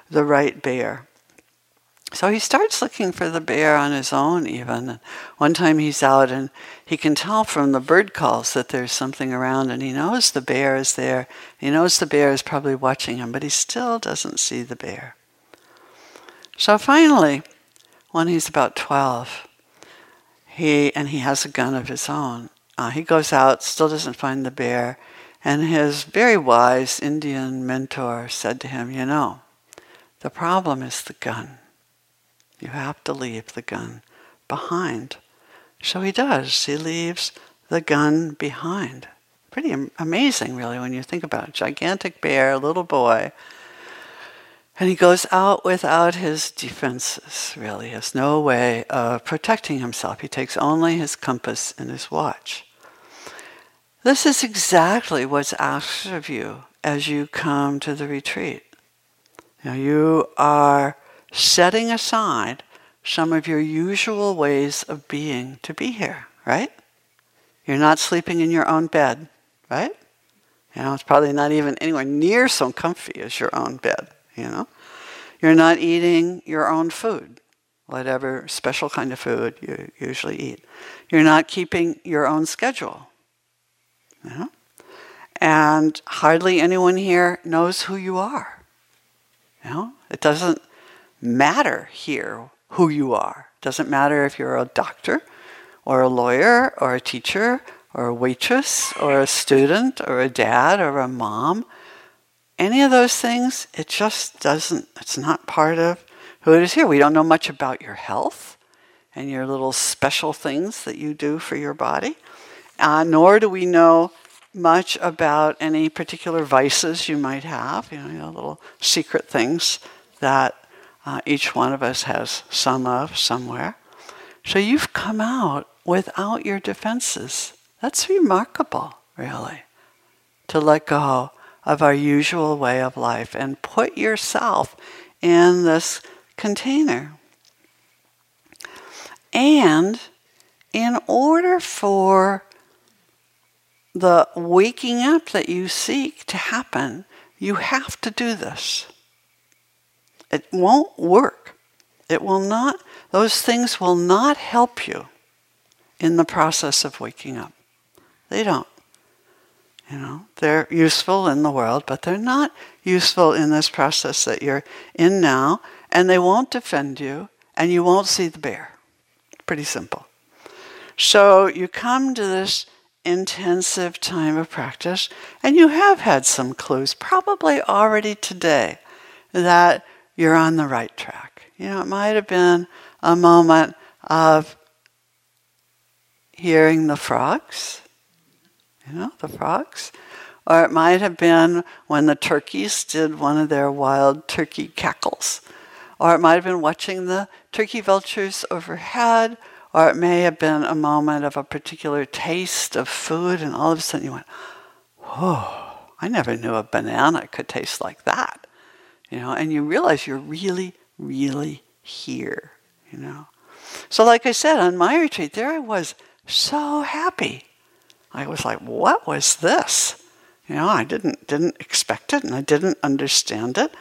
the 0.09 0.24
right 0.24 0.62
bear. 0.63 1.07
So 2.13 2.29
he 2.29 2.39
starts 2.39 2.81
looking 2.81 3.11
for 3.11 3.29
the 3.29 3.41
bear 3.41 3.75
on 3.75 3.91
his 3.91 4.13
own, 4.13 4.47
even. 4.47 4.99
One 5.37 5.53
time 5.53 5.77
he's 5.77 6.01
out 6.01 6.31
and 6.31 6.49
he 6.85 6.95
can 6.95 7.15
tell 7.15 7.43
from 7.43 7.73
the 7.73 7.81
bird 7.81 8.13
calls 8.13 8.53
that 8.53 8.69
there's 8.69 8.93
something 8.93 9.33
around, 9.33 9.71
and 9.71 9.81
he 9.81 9.91
knows 9.91 10.31
the 10.31 10.41
bear 10.41 10.77
is 10.77 10.95
there. 10.95 11.27
He 11.57 11.69
knows 11.69 11.99
the 11.99 12.05
bear 12.05 12.31
is 12.31 12.41
probably 12.41 12.75
watching 12.75 13.17
him, 13.17 13.31
but 13.31 13.43
he 13.43 13.49
still 13.49 13.99
doesn't 13.99 14.39
see 14.39 14.63
the 14.63 14.75
bear. 14.75 15.15
So 16.57 16.77
finally, 16.77 17.43
when 18.11 18.27
he's 18.27 18.47
about 18.47 18.75
12, 18.75 19.47
he, 20.47 20.95
and 20.95 21.09
he 21.09 21.19
has 21.19 21.43
a 21.43 21.49
gun 21.49 21.75
of 21.75 21.89
his 21.89 22.09
own, 22.09 22.49
uh, 22.77 22.89
he 22.89 23.01
goes 23.01 23.33
out, 23.33 23.61
still 23.61 23.89
doesn't 23.89 24.15
find 24.15 24.45
the 24.45 24.51
bear, 24.51 24.97
and 25.43 25.63
his 25.63 26.03
very 26.03 26.37
wise 26.37 26.99
Indian 26.99 27.65
mentor 27.65 28.27
said 28.29 28.61
to 28.61 28.67
him, 28.67 28.91
You 28.91 29.05
know, 29.05 29.41
the 30.21 30.29
problem 30.29 30.81
is 30.81 31.01
the 31.01 31.13
gun. 31.13 31.59
You 32.59 32.69
have 32.69 33.03
to 33.03 33.13
leave 33.13 33.53
the 33.53 33.61
gun 33.61 34.01
behind. 34.47 35.17
So 35.81 36.01
he 36.01 36.11
does. 36.11 36.65
He 36.65 36.75
leaves 36.77 37.31
the 37.69 37.81
gun 37.81 38.31
behind. 38.31 39.07
Pretty 39.51 39.73
amazing, 39.97 40.55
really, 40.55 40.79
when 40.79 40.93
you 40.93 41.03
think 41.03 41.23
about 41.23 41.49
it. 41.49 41.53
Gigantic 41.53 42.21
bear, 42.21 42.57
little 42.57 42.83
boy. 42.83 43.31
And 44.79 44.89
he 44.89 44.95
goes 44.95 45.25
out 45.31 45.65
without 45.65 46.15
his 46.15 46.51
defenses, 46.51 47.55
really. 47.57 47.87
He 47.87 47.93
has 47.93 48.13
no 48.13 48.39
way 48.39 48.83
of 48.85 49.25
protecting 49.25 49.79
himself. 49.79 50.21
He 50.21 50.27
takes 50.27 50.55
only 50.57 50.97
his 50.97 51.15
compass 51.15 51.73
and 51.77 51.89
his 51.89 52.11
watch. 52.11 52.65
This 54.03 54.25
is 54.25 54.43
exactly 54.43 55.25
what's 55.25 55.53
asked 55.53 56.05
of 56.05 56.29
you 56.29 56.63
as 56.83 57.07
you 57.07 57.25
come 57.27 57.79
to 57.79 57.95
the 57.95 58.07
retreat. 58.07 58.63
Now, 59.63 59.73
you 59.73 60.27
are 60.37 60.95
setting 61.38 61.91
aside 61.91 62.63
some 63.03 63.32
of 63.32 63.48
your 63.48 63.60
usual 63.60 64.36
ways 64.36 64.84
of 64.84 65.08
being 65.08 65.60
to 65.62 65.74
be 65.74 65.91
here, 65.91 66.27
right? 66.46 66.72
You're 67.65 67.77
not 67.77 68.00
sleeping 68.00 68.41
in 68.41 68.51
your 68.51 68.67
own 68.67 68.88
bed, 68.88 69.29
right? 69.70 69.91
You 70.75 70.82
know, 70.82 70.94
it's 70.94 71.03
probably 71.03 71.34
not 71.34 71.51
even 71.51 71.77
anywhere 71.77 72.03
near 72.03 72.48
so 72.48 72.72
comfy 72.72 73.22
as 73.22 73.39
your 73.39 73.50
own 73.53 73.77
bed, 73.77 74.10
you 74.36 74.44
know? 74.44 74.67
You're 75.41 75.56
not 75.56 75.77
eating 75.77 76.41
your 76.46 76.67
own 76.70 76.89
food, 76.89 77.39
whatever 77.86 78.48
special 78.48 78.89
kind 78.89 79.13
of 79.13 79.20
food 79.20 79.56
you 79.62 79.91
usually 80.00 80.36
eat. 80.36 80.65
You're 81.10 81.24
not 81.24 81.48
keeping 81.48 82.00
your 82.03 82.27
own 82.27 82.46
schedule, 82.46 83.10
you 84.24 84.32
know? 84.32 84.50
And 85.39 86.01
hardly 86.08 86.60
anyone 86.60 86.98
here 86.98 87.39
knows 87.46 87.84
who 87.84 87.96
you 87.96 88.17
are. 88.17 88.63
You 89.63 89.70
know, 89.70 89.91
it 90.10 90.20
doesn't 90.20 90.62
matter 91.21 91.89
here 91.91 92.50
who 92.69 92.89
you 92.89 93.13
are. 93.13 93.47
Doesn't 93.62 93.89
matter 93.89 94.25
if 94.25 94.38
you're 94.38 94.57
a 94.57 94.65
doctor 94.65 95.21
or 95.86 96.01
a 96.01 96.09
lawyer 96.09 96.74
or 96.81 96.95
a 96.95 97.01
teacher 97.01 97.62
or 97.93 98.07
a 98.07 98.13
waitress 98.13 98.93
or 98.97 99.21
a 99.21 99.27
student 99.27 100.01
or 100.07 100.19
a 100.19 100.29
dad 100.29 100.79
or 100.79 101.00
a 101.00 101.07
mom. 101.07 101.65
Any 102.59 102.81
of 102.81 102.91
those 102.91 103.15
things, 103.15 103.67
it 103.74 103.88
just 103.88 104.39
doesn't, 104.39 104.88
it's 105.00 105.17
not 105.17 105.47
part 105.47 105.79
of 105.79 106.03
who 106.41 106.53
it 106.53 106.63
is 106.63 106.74
here. 106.74 106.88
We 106.88 107.00
don't 107.00 107.13
know 107.13 107.24
much 107.24 107.50
about 107.50 107.81
your 107.81 107.95
health 107.95 108.57
and 109.15 109.29
your 109.29 109.47
little 109.47 109.71
special 109.71 110.33
things 110.33 110.83
that 110.83 110.97
you 110.97 111.13
do 111.13 111.39
for 111.39 111.55
your 111.55 111.74
body, 111.74 112.15
uh, 112.79 113.03
nor 113.03 113.39
do 113.39 113.50
we 113.50 113.65
know 113.65 114.12
much 114.53 114.97
about 115.01 115.57
any 115.59 115.89
particular 115.89 116.43
vices 116.43 117.09
you 117.09 117.17
might 117.17 117.43
have, 117.43 117.91
you 117.91 117.97
know, 117.97 118.07
you 118.07 118.13
know 118.13 118.29
little 118.29 118.62
secret 118.79 119.27
things 119.27 119.79
that 120.19 120.55
uh, 121.07 121.21
each 121.25 121.55
one 121.55 121.71
of 121.71 121.81
us 121.81 122.03
has 122.03 122.43
some 122.49 122.85
of 122.85 123.17
somewhere. 123.17 123.77
So 124.43 124.59
you've 124.59 124.91
come 124.91 125.21
out 125.21 125.69
without 125.85 126.45
your 126.45 126.59
defenses. 126.59 127.53
That's 127.81 128.09
remarkable, 128.09 128.93
really, 129.15 129.61
to 130.49 130.59
let 130.59 130.85
go 130.85 131.31
of 131.63 131.81
our 131.81 131.93
usual 131.93 132.57
way 132.57 132.81
of 132.81 132.97
life 132.97 133.35
and 133.35 133.61
put 133.61 133.97
yourself 133.97 134.75
in 135.21 135.63
this 135.63 136.01
container. 136.35 137.13
And 139.31 140.01
in 140.73 140.99
order 141.07 141.61
for 141.61 142.43
the 143.95 144.27
waking 144.35 145.03
up 145.03 145.29
that 145.29 145.47
you 145.47 145.69
seek 145.69 146.25
to 146.25 146.35
happen, 146.35 147.05
you 147.39 147.55
have 147.55 147.99
to 148.01 148.11
do 148.11 148.35
this. 148.35 148.87
It 150.31 150.46
won't 150.51 150.98
work. 150.98 151.57
It 152.10 152.22
will 152.22 152.39
not, 152.39 152.77
those 153.12 153.41
things 153.41 153.79
will 153.79 153.96
not 153.96 154.38
help 154.38 154.88
you 154.88 155.07
in 156.00 156.15
the 156.15 156.25
process 156.25 156.86
of 156.86 157.00
waking 157.00 157.38
up. 157.38 157.53
They 158.29 158.43
don't. 158.43 158.67
You 159.89 159.98
know, 160.00 160.25
they're 160.38 160.67
useful 160.69 161.27
in 161.27 161.43
the 161.43 161.51
world, 161.51 161.84
but 161.88 162.01
they're 162.01 162.17
not 162.17 162.51
useful 162.84 163.34
in 163.34 163.51
this 163.51 163.69
process 163.69 164.25
that 164.25 164.43
you're 164.43 164.63
in 164.93 165.22
now, 165.22 165.62
and 165.89 166.10
they 166.10 166.19
won't 166.19 166.51
defend 166.51 167.00
you, 167.00 167.29
and 167.55 167.72
you 167.72 167.84
won't 167.84 168.07
see 168.07 168.27
the 168.27 168.39
bear. 168.39 168.74
Pretty 169.46 169.63
simple. 169.63 170.05
So 170.98 171.48
you 171.48 171.69
come 171.69 172.13
to 172.15 172.22
this 172.22 172.65
intensive 173.05 174.01
time 174.01 174.36
of 174.36 174.50
practice, 174.50 175.07
and 175.41 175.55
you 175.55 175.69
have 175.69 176.01
had 176.01 176.25
some 176.25 176.53
clues, 176.53 176.93
probably 176.93 177.62
already 177.62 178.13
today, 178.13 178.79
that 179.31 179.86
you're 180.17 180.36
on 180.36 180.57
the 180.57 180.67
right 180.67 180.95
track. 180.97 181.43
You 181.57 181.69
know, 181.69 181.81
it 181.81 181.88
might 181.88 182.15
have 182.15 182.27
been 182.27 182.67
a 183.01 183.15
moment 183.15 183.75
of 184.03 184.57
hearing 186.31 186.88
the 186.88 186.97
frogs, 186.97 187.81
you 188.86 188.93
know, 188.93 189.12
the 189.19 189.27
frogs. 189.27 189.93
Or 190.45 190.63
it 190.63 190.71
might 190.71 191.01
have 191.01 191.17
been 191.17 191.63
when 191.88 192.05
the 192.05 192.15
turkeys 192.15 192.83
did 192.83 193.19
one 193.19 193.38
of 193.38 193.50
their 193.50 193.71
wild 193.71 194.27
turkey 194.27 194.69
cackles. 194.69 195.41
Or 196.00 196.15
it 196.15 196.19
might 196.19 196.36
have 196.36 196.43
been 196.43 196.62
watching 196.62 197.05
the 197.05 197.27
turkey 197.51 197.81
vultures 197.81 198.43
overhead. 198.50 199.38
Or 199.74 199.89
it 199.89 199.97
may 199.97 200.21
have 200.21 200.39
been 200.39 200.63
a 200.63 200.74
moment 200.74 201.25
of 201.25 201.38
a 201.38 201.43
particular 201.43 202.05
taste 202.05 202.75
of 202.75 202.88
food, 202.88 203.41
and 203.41 203.53
all 203.53 203.71
of 203.71 203.79
a 203.79 203.81
sudden 203.81 204.05
you 204.05 204.13
went, 204.13 204.25
Whoa, 204.97 205.47
I 206.00 206.07
never 206.07 206.36
knew 206.36 206.55
a 206.55 206.63
banana 206.63 207.27
could 207.27 207.47
taste 207.47 207.81
like 207.81 208.05
that 208.05 208.47
you 209.09 209.19
know, 209.19 209.33
and 209.33 209.51
you 209.51 209.63
realize 209.63 210.05
you're 210.05 210.17
really, 210.17 210.73
really 210.97 211.63
here, 211.81 212.51
you 212.91 212.99
know. 212.99 213.27
So, 213.89 214.03
like 214.03 214.25
I 214.25 214.31
said, 214.31 214.59
on 214.59 214.77
my 214.77 214.99
retreat, 214.99 215.33
there 215.33 215.51
I 215.51 215.59
was 215.59 215.95
so 216.25 216.81
happy. 216.81 217.45
I 218.13 218.27
was 218.27 218.43
like, 218.45 218.59
what 218.59 219.07
was 219.07 219.37
this? 219.37 220.01
You 220.47 220.55
know, 220.55 220.67
I 220.67 220.83
didn't 220.83 221.27
didn't 221.27 221.57
expect 221.59 222.13
it 222.13 222.23
and 222.23 222.33
I 222.33 222.41
didn't 222.41 222.77
understand 222.81 223.57
it. 223.57 223.73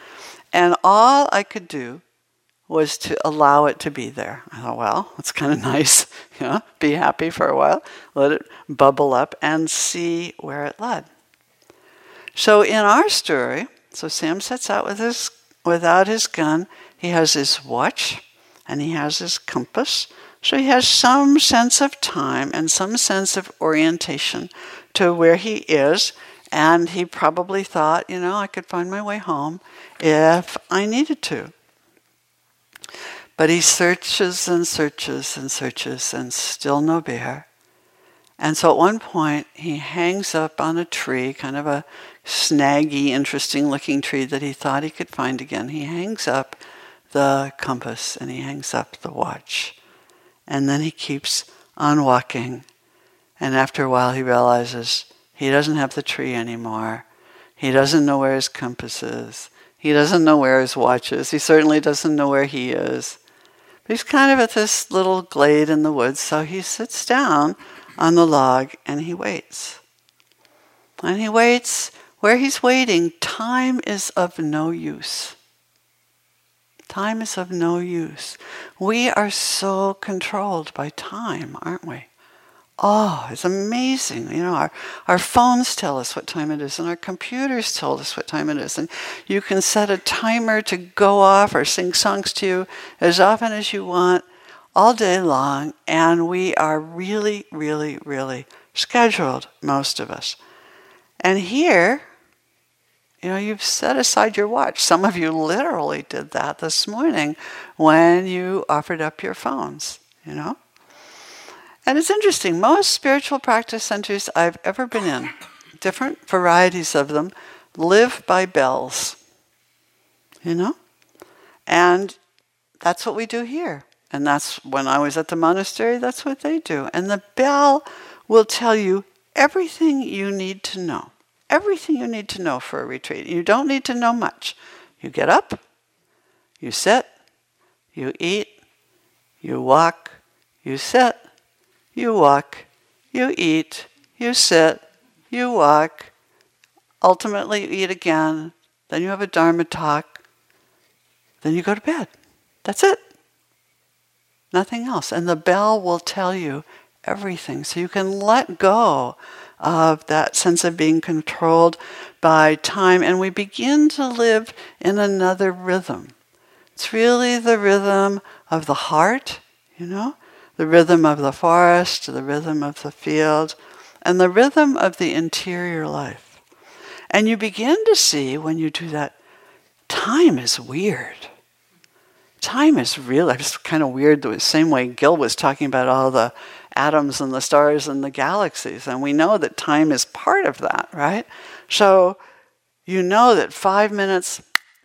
And 0.53 0.75
all 0.83 1.29
I 1.31 1.43
could 1.43 1.67
do 1.67 2.01
was 2.67 2.97
to 2.97 3.17
allow 3.25 3.65
it 3.65 3.79
to 3.79 3.91
be 3.91 4.09
there. 4.09 4.43
I 4.51 4.61
thought, 4.61 4.77
well, 4.77 5.13
it's 5.17 5.31
kind 5.31 5.53
of 5.53 5.61
nice, 5.61 6.05
you 6.39 6.47
know, 6.47 6.61
be 6.79 6.91
happy 6.91 7.29
for 7.29 7.47
a 7.47 7.55
while, 7.55 7.81
let 8.15 8.31
it 8.31 8.45
bubble 8.67 9.13
up 9.13 9.35
and 9.41 9.69
see 9.69 10.33
where 10.39 10.65
it 10.65 10.79
led. 10.79 11.05
So 12.35 12.61
in 12.61 12.75
our 12.75 13.09
story, 13.09 13.67
so 13.97 14.07
Sam 14.07 14.41
sets 14.41 14.69
out 14.69 14.85
with 14.85 14.99
his, 14.99 15.31
without 15.65 16.05
his 16.05 16.27
gun. 16.27 16.67
He 16.95 17.09
has 17.09 17.33
his 17.33 17.65
watch 17.65 18.21
and 18.67 18.79
he 18.79 18.91
has 18.91 19.17
his 19.17 19.39
compass. 19.39 20.05
So 20.39 20.55
he 20.55 20.67
has 20.67 20.87
some 20.87 21.39
sense 21.39 21.81
of 21.81 21.99
time 21.99 22.51
and 22.53 22.69
some 22.69 22.97
sense 22.97 23.35
of 23.37 23.51
orientation 23.59 24.49
to 24.93 25.15
where 25.15 25.35
he 25.35 25.57
is. 25.61 26.13
And 26.51 26.89
he 26.89 27.05
probably 27.05 27.63
thought, 27.63 28.07
you 28.07 28.19
know, 28.19 28.35
I 28.35 28.45
could 28.45 28.67
find 28.67 28.91
my 28.91 29.01
way 29.01 29.17
home 29.17 29.61
if 29.99 30.57
I 30.69 30.85
needed 30.85 31.23
to. 31.23 31.51
But 33.35 33.49
he 33.49 33.61
searches 33.61 34.47
and 34.47 34.67
searches 34.67 35.35
and 35.35 35.49
searches 35.49 36.13
and 36.13 36.31
still 36.31 36.81
no 36.81 37.01
bear. 37.01 37.47
And 38.39 38.55
so 38.55 38.71
at 38.71 38.77
one 38.77 38.99
point, 38.99 39.47
he 39.53 39.77
hangs 39.77 40.35
up 40.35 40.61
on 40.61 40.77
a 40.77 40.85
tree, 40.85 41.33
kind 41.33 41.57
of 41.57 41.65
a 41.65 41.83
snaggy, 42.27 43.07
interesting 43.07 43.69
looking 43.69 44.01
tree 44.01 44.25
that 44.25 44.41
he 44.41 44.51
thought 44.51 44.83
he 44.83 44.89
could 44.89 45.09
find 45.09 45.39
again. 45.39 45.69
He 45.69 45.85
hangs 45.85 46.27
up 46.27 46.57
the 47.13 47.53
compass 47.57 48.17
and 48.17 48.29
he 48.29 48.41
hangs 48.41 48.73
up 48.73 48.97
the 48.97 49.11
watch. 49.11 49.79
And 50.45 50.67
then 50.67 50.81
he 50.81 50.91
keeps 50.91 51.49
on 51.77 52.03
walking. 52.03 52.65
And 53.39 53.55
after 53.55 53.83
a 53.83 53.89
while, 53.89 54.11
he 54.11 54.21
realizes 54.21 55.05
he 55.33 55.49
doesn't 55.49 55.77
have 55.77 55.95
the 55.95 56.03
tree 56.03 56.35
anymore. 56.35 57.05
He 57.55 57.71
doesn't 57.71 58.05
know 58.05 58.19
where 58.19 58.35
his 58.35 58.49
compass 58.49 59.01
is. 59.01 59.49
He 59.77 59.93
doesn't 59.93 60.23
know 60.23 60.37
where 60.37 60.59
his 60.59 60.75
watch 60.75 61.13
is. 61.13 61.31
He 61.31 61.39
certainly 61.39 61.79
doesn't 61.79 62.15
know 62.15 62.29
where 62.29 62.45
he 62.45 62.71
is. 62.71 63.19
But 63.83 63.93
he's 63.93 64.03
kind 64.03 64.31
of 64.33 64.39
at 64.39 64.51
this 64.51 64.91
little 64.91 65.21
glade 65.21 65.69
in 65.69 65.83
the 65.83 65.93
woods, 65.93 66.19
so 66.19 66.43
he 66.43 66.61
sits 66.61 67.05
down 67.05 67.55
on 67.97 68.15
the 68.15 68.27
log 68.27 68.73
and 68.85 69.01
he 69.01 69.13
waits. 69.13 69.79
And 71.01 71.21
he 71.21 71.29
waits. 71.29 71.91
Where 72.19 72.37
he's 72.37 72.63
waiting, 72.63 73.13
time 73.19 73.79
is 73.85 74.09
of 74.11 74.39
no 74.39 74.71
use. 74.71 75.35
Time 76.87 77.21
is 77.21 77.37
of 77.37 77.51
no 77.51 77.79
use. 77.79 78.37
We 78.79 79.09
are 79.09 79.29
so 79.29 79.93
controlled 79.95 80.73
by 80.73 80.89
time, 80.89 81.57
aren't 81.61 81.85
we? 81.85 82.05
Oh, 82.79 83.27
it's 83.31 83.43
amazing. 83.43 84.31
You 84.31 84.43
know, 84.43 84.53
our, 84.53 84.71
our 85.07 85.17
phones 85.17 85.75
tell 85.75 85.99
us 85.99 86.15
what 86.15 86.27
time 86.27 86.51
it 86.51 86.61
is, 86.61 86.79
and 86.79 86.87
our 86.87 86.95
computers 86.95 87.75
tell 87.75 87.99
us 87.99 88.15
what 88.15 88.27
time 88.27 88.49
it 88.49 88.57
is. 88.57 88.77
And 88.77 88.89
you 89.25 89.41
can 89.41 89.61
set 89.61 89.89
a 89.89 89.97
timer 89.97 90.61
to 90.63 90.77
go 90.77 91.19
off 91.19 91.55
or 91.55 91.65
sing 91.65 91.93
songs 91.93 92.33
to 92.33 92.45
you 92.47 92.67
as 93.01 93.19
often 93.19 93.51
as 93.51 93.73
you 93.73 93.83
want 93.83 94.23
all 94.75 94.93
day 94.93 95.19
long. 95.19 95.73
And 95.87 96.27
we 96.27 96.53
are 96.55 96.79
really, 96.79 97.45
really, 97.51 97.97
really 98.05 98.45
scheduled, 98.73 99.47
most 99.61 99.99
of 99.99 100.11
us. 100.11 100.35
And 101.19 101.39
here, 101.39 102.01
you 103.21 103.29
know, 103.29 103.37
you've 103.37 103.63
set 103.63 103.97
aside 103.97 104.37
your 104.37 104.47
watch. 104.47 104.81
Some 104.81 105.03
of 105.03 105.17
you 105.17 105.31
literally 105.31 106.05
did 106.07 106.31
that 106.31 106.59
this 106.59 106.87
morning 106.87 107.35
when 107.75 108.27
you 108.27 108.63
offered 108.69 109.01
up 109.01 109.23
your 109.23 109.33
phones, 109.33 109.99
you 110.25 110.33
know? 110.33 110.57
And 111.85 111.97
it's 111.97 112.09
interesting, 112.09 112.59
most 112.59 112.91
spiritual 112.91 113.39
practice 113.39 113.83
centers 113.83 114.29
I've 114.35 114.57
ever 114.63 114.85
been 114.85 115.05
in, 115.05 115.29
different 115.79 116.27
varieties 116.27 116.95
of 116.95 117.07
them, 117.07 117.31
live 117.75 118.23
by 118.27 118.45
bells. 118.45 119.15
You 120.43 120.53
know? 120.53 120.75
And 121.65 122.17
that's 122.79 123.05
what 123.05 123.15
we 123.15 123.25
do 123.25 123.43
here. 123.43 123.83
And 124.11 124.25
that's 124.25 124.63
when 124.63 124.87
I 124.87 124.99
was 124.99 125.17
at 125.17 125.27
the 125.27 125.35
monastery, 125.35 125.97
that's 125.97 126.23
what 126.23 126.41
they 126.41 126.59
do. 126.59 126.89
And 126.93 127.09
the 127.09 127.23
bell 127.35 127.83
will 128.27 128.45
tell 128.45 128.75
you 128.75 129.03
everything 129.37 130.01
you 130.01 130.31
need 130.31 130.63
to 130.63 130.79
know. 130.79 131.11
Everything 131.49 131.97
you 131.97 132.07
need 132.07 132.27
to 132.29 132.41
know 132.41 132.59
for 132.59 132.81
a 132.81 132.85
retreat. 132.85 133.27
You 133.27 133.43
don't 133.43 133.67
need 133.67 133.85
to 133.85 133.93
know 133.93 134.11
much. 134.11 134.57
You 134.99 135.09
get 135.09 135.29
up, 135.29 135.61
you 136.59 136.71
sit, 136.71 137.05
you 137.93 138.11
eat, 138.19 138.47
you 139.39 139.61
walk, 139.61 140.11
you 140.63 140.77
sit, 140.77 141.15
you 141.93 142.13
walk, 142.13 142.65
you 143.11 143.33
eat, 143.37 143.87
you 144.17 144.33
sit, 144.33 144.81
you 145.29 145.51
walk, 145.51 146.11
ultimately 147.01 147.63
you 147.63 147.83
eat 147.83 147.91
again, 147.91 148.53
then 148.89 149.01
you 149.01 149.09
have 149.09 149.21
a 149.21 149.27
Dharma 149.27 149.63
talk, 149.63 150.23
then 151.41 151.53
you 151.53 151.61
go 151.61 151.75
to 151.75 151.81
bed. 151.81 152.07
That's 152.63 152.83
it. 152.83 152.99
Nothing 154.51 154.85
else. 154.85 155.11
And 155.11 155.29
the 155.29 155.35
bell 155.35 155.79
will 155.79 155.99
tell 155.99 156.35
you 156.35 156.63
everything. 157.07 157.63
So 157.63 157.79
you 157.79 157.87
can 157.87 158.19
let 158.19 158.57
go 158.57 159.15
of 159.59 160.05
that 160.07 160.35
sense 160.35 160.63
of 160.63 160.77
being 160.77 161.01
controlled 161.01 161.77
by 162.21 162.55
time 162.55 163.01
and 163.01 163.19
we 163.19 163.29
begin 163.29 163.89
to 163.89 164.07
live 164.07 164.53
in 164.79 164.99
another 164.99 165.51
rhythm. 165.51 166.09
It's 166.73 166.93
really 166.93 167.39
the 167.39 167.57
rhythm 167.57 168.21
of 168.51 168.65
the 168.65 168.73
heart, 168.73 169.39
you 169.77 169.87
know? 169.87 170.15
the 170.57 170.67
rhythm 170.67 171.05
of 171.05 171.19
the 171.19 171.31
forest, 171.31 172.11
the 172.11 172.23
rhythm 172.23 172.61
of 172.63 172.81
the 172.81 172.91
field, 172.91 173.55
and 174.01 174.19
the 174.19 174.29
rhythm 174.29 174.75
of 174.75 174.97
the 174.97 175.13
interior 175.13 175.87
life. 175.87 176.41
And 177.09 177.29
you 177.29 177.37
begin 177.37 177.77
to 177.85 177.95
see 177.95 178.37
when 178.37 178.57
you 178.57 178.69
do 178.69 178.89
that, 178.89 179.15
time 179.87 180.37
is 180.37 180.59
weird. 180.59 181.27
Time 182.41 182.77
is 182.77 182.99
real. 182.99 183.29
It's 183.31 183.55
kind 183.57 183.83
of 183.83 183.89
weird 183.89 184.23
the 184.23 184.39
same 184.39 184.69
way 184.69 184.87
Gil 184.87 185.15
was 185.15 185.35
talking 185.35 185.67
about 185.67 185.87
all 185.87 186.11
the 186.11 186.33
atoms 186.77 187.19
and 187.19 187.33
the 187.33 187.41
stars 187.41 187.87
and 187.87 188.03
the 188.03 188.09
galaxies. 188.09 188.87
And 188.87 189.01
we 189.01 189.13
know 189.13 189.37
that 189.37 189.57
time 189.57 189.91
is 189.91 190.05
part 190.05 190.45
of 190.45 190.59
that, 190.59 190.89
right? 190.93 191.25
So 191.69 192.17
you 192.85 193.01
know 193.03 193.35
that 193.35 193.53
five 193.53 193.91
minutes, 193.91 194.41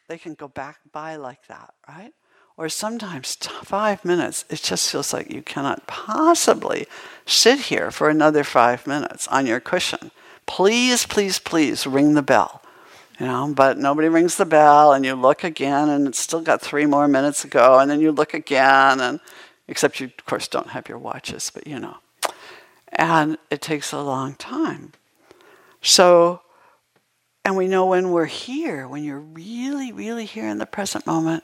they 0.09 0.18
can 0.18 0.35
go 0.35 0.48
back 0.48 0.78
by 0.92 1.16
like 1.16 1.46
that, 1.48 1.74
right? 1.88 2.12
or 2.57 2.68
sometimes 2.68 3.35
five 3.64 4.05
minutes, 4.05 4.44
it 4.50 4.62
just 4.62 4.90
feels 4.90 5.12
like 5.12 5.31
you 5.31 5.42
cannot 5.42 5.87
possibly 5.87 6.87
sit 7.26 7.59
here 7.59 7.90
for 7.90 8.09
another 8.09 8.44
five 8.44 8.87
minutes 8.87 9.26
on 9.28 9.46
your 9.46 9.61
cushion. 9.61 10.11
Please, 10.46 11.07
please, 11.07 11.38
please 11.38 11.87
ring 11.87 12.14
the 12.14 12.22
bell. 12.22 12.62
You 13.18 13.26
know, 13.26 13.52
but 13.55 13.78
nobody 13.78 14.09
rings 14.09 14.37
the 14.37 14.46
bell, 14.46 14.92
and 14.92 15.05
you 15.05 15.14
look 15.14 15.44
again, 15.44 15.88
and 15.88 16.09
it's 16.09 16.18
still 16.18 16.40
got 16.40 16.61
three 16.61 16.87
more 16.87 17.07
minutes 17.07 17.42
to 17.42 17.48
go, 17.48 17.78
and 17.78 17.90
then 17.90 18.00
you 18.00 18.11
look 18.11 18.35
again, 18.35 19.00
and 19.00 19.20
except 19.68 20.01
you, 20.01 20.07
of 20.07 20.25
course, 20.25 20.48
don't 20.48 20.68
have 20.68 20.88
your 20.88 20.98
watches, 20.98 21.51
but 21.53 21.66
you 21.66 21.79
know. 21.79 21.96
And 22.92 23.38
it 23.51 23.62
takes 23.62 23.92
a 23.92 24.03
long 24.03 24.35
time. 24.35 24.92
So, 25.81 26.42
and 27.44 27.57
we 27.57 27.66
know 27.66 27.87
when 27.87 28.11
we're 28.11 28.27
here, 28.27 28.87
when 28.87 29.03
you're 29.03 29.18
really, 29.18 29.92
really 29.92 30.27
here 30.27 30.48
in 30.48 30.59
the 30.59 30.66
present 30.66 31.07
moment, 31.07 31.42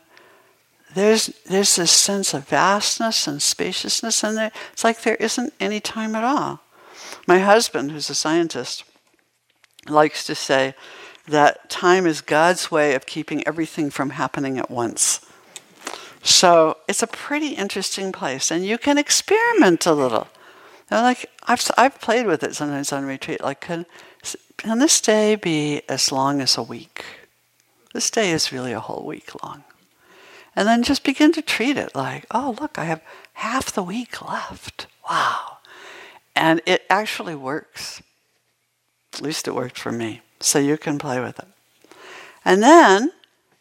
there's 0.94 1.26
there's 1.46 1.76
this 1.76 1.90
sense 1.90 2.32
of 2.34 2.48
vastness 2.48 3.26
and 3.26 3.42
spaciousness 3.42 4.24
in 4.24 4.34
there. 4.34 4.52
It's 4.72 4.84
like 4.84 5.02
there 5.02 5.16
isn't 5.16 5.52
any 5.60 5.80
time 5.80 6.14
at 6.14 6.24
all. 6.24 6.60
My 7.26 7.38
husband, 7.38 7.92
who's 7.92 8.10
a 8.10 8.14
scientist, 8.14 8.84
likes 9.86 10.24
to 10.26 10.34
say 10.34 10.74
that 11.26 11.68
time 11.68 12.06
is 12.06 12.20
God's 12.20 12.70
way 12.70 12.94
of 12.94 13.06
keeping 13.06 13.46
everything 13.46 13.90
from 13.90 14.10
happening 14.10 14.58
at 14.58 14.70
once. 14.70 15.20
So 16.22 16.78
it's 16.88 17.02
a 17.02 17.06
pretty 17.06 17.50
interesting 17.50 18.12
place, 18.12 18.50
and 18.50 18.66
you 18.66 18.78
can 18.78 18.98
experiment 18.98 19.86
a 19.86 19.92
little. 19.92 20.28
Like 20.90 21.30
I've 21.44 21.70
I've 21.76 22.00
played 22.00 22.26
with 22.26 22.42
it 22.42 22.54
sometimes 22.54 22.92
on 22.92 23.04
retreat. 23.04 23.42
Like, 23.42 23.60
can 23.60 23.86
can 24.56 24.78
this 24.78 25.00
day 25.00 25.36
be 25.36 25.82
as 25.88 26.10
long 26.10 26.40
as 26.40 26.56
a 26.56 26.62
week? 26.62 27.04
This 27.94 28.10
day 28.10 28.30
is 28.30 28.52
really 28.52 28.72
a 28.72 28.80
whole 28.80 29.04
week 29.04 29.42
long. 29.42 29.64
And 30.54 30.66
then 30.66 30.82
just 30.82 31.04
begin 31.04 31.32
to 31.32 31.42
treat 31.42 31.76
it 31.76 31.94
like, 31.94 32.26
oh, 32.32 32.56
look, 32.60 32.78
I 32.78 32.84
have 32.84 33.00
half 33.34 33.72
the 33.72 33.82
week 33.82 34.20
left. 34.28 34.88
Wow. 35.08 35.58
And 36.34 36.60
it 36.66 36.82
actually 36.90 37.36
works. 37.36 38.02
At 39.14 39.22
least 39.22 39.46
it 39.46 39.54
worked 39.54 39.78
for 39.78 39.92
me. 39.92 40.20
So 40.40 40.58
you 40.58 40.76
can 40.76 40.98
play 40.98 41.20
with 41.20 41.38
it. 41.38 41.48
And 42.44 42.62
then 42.62 43.12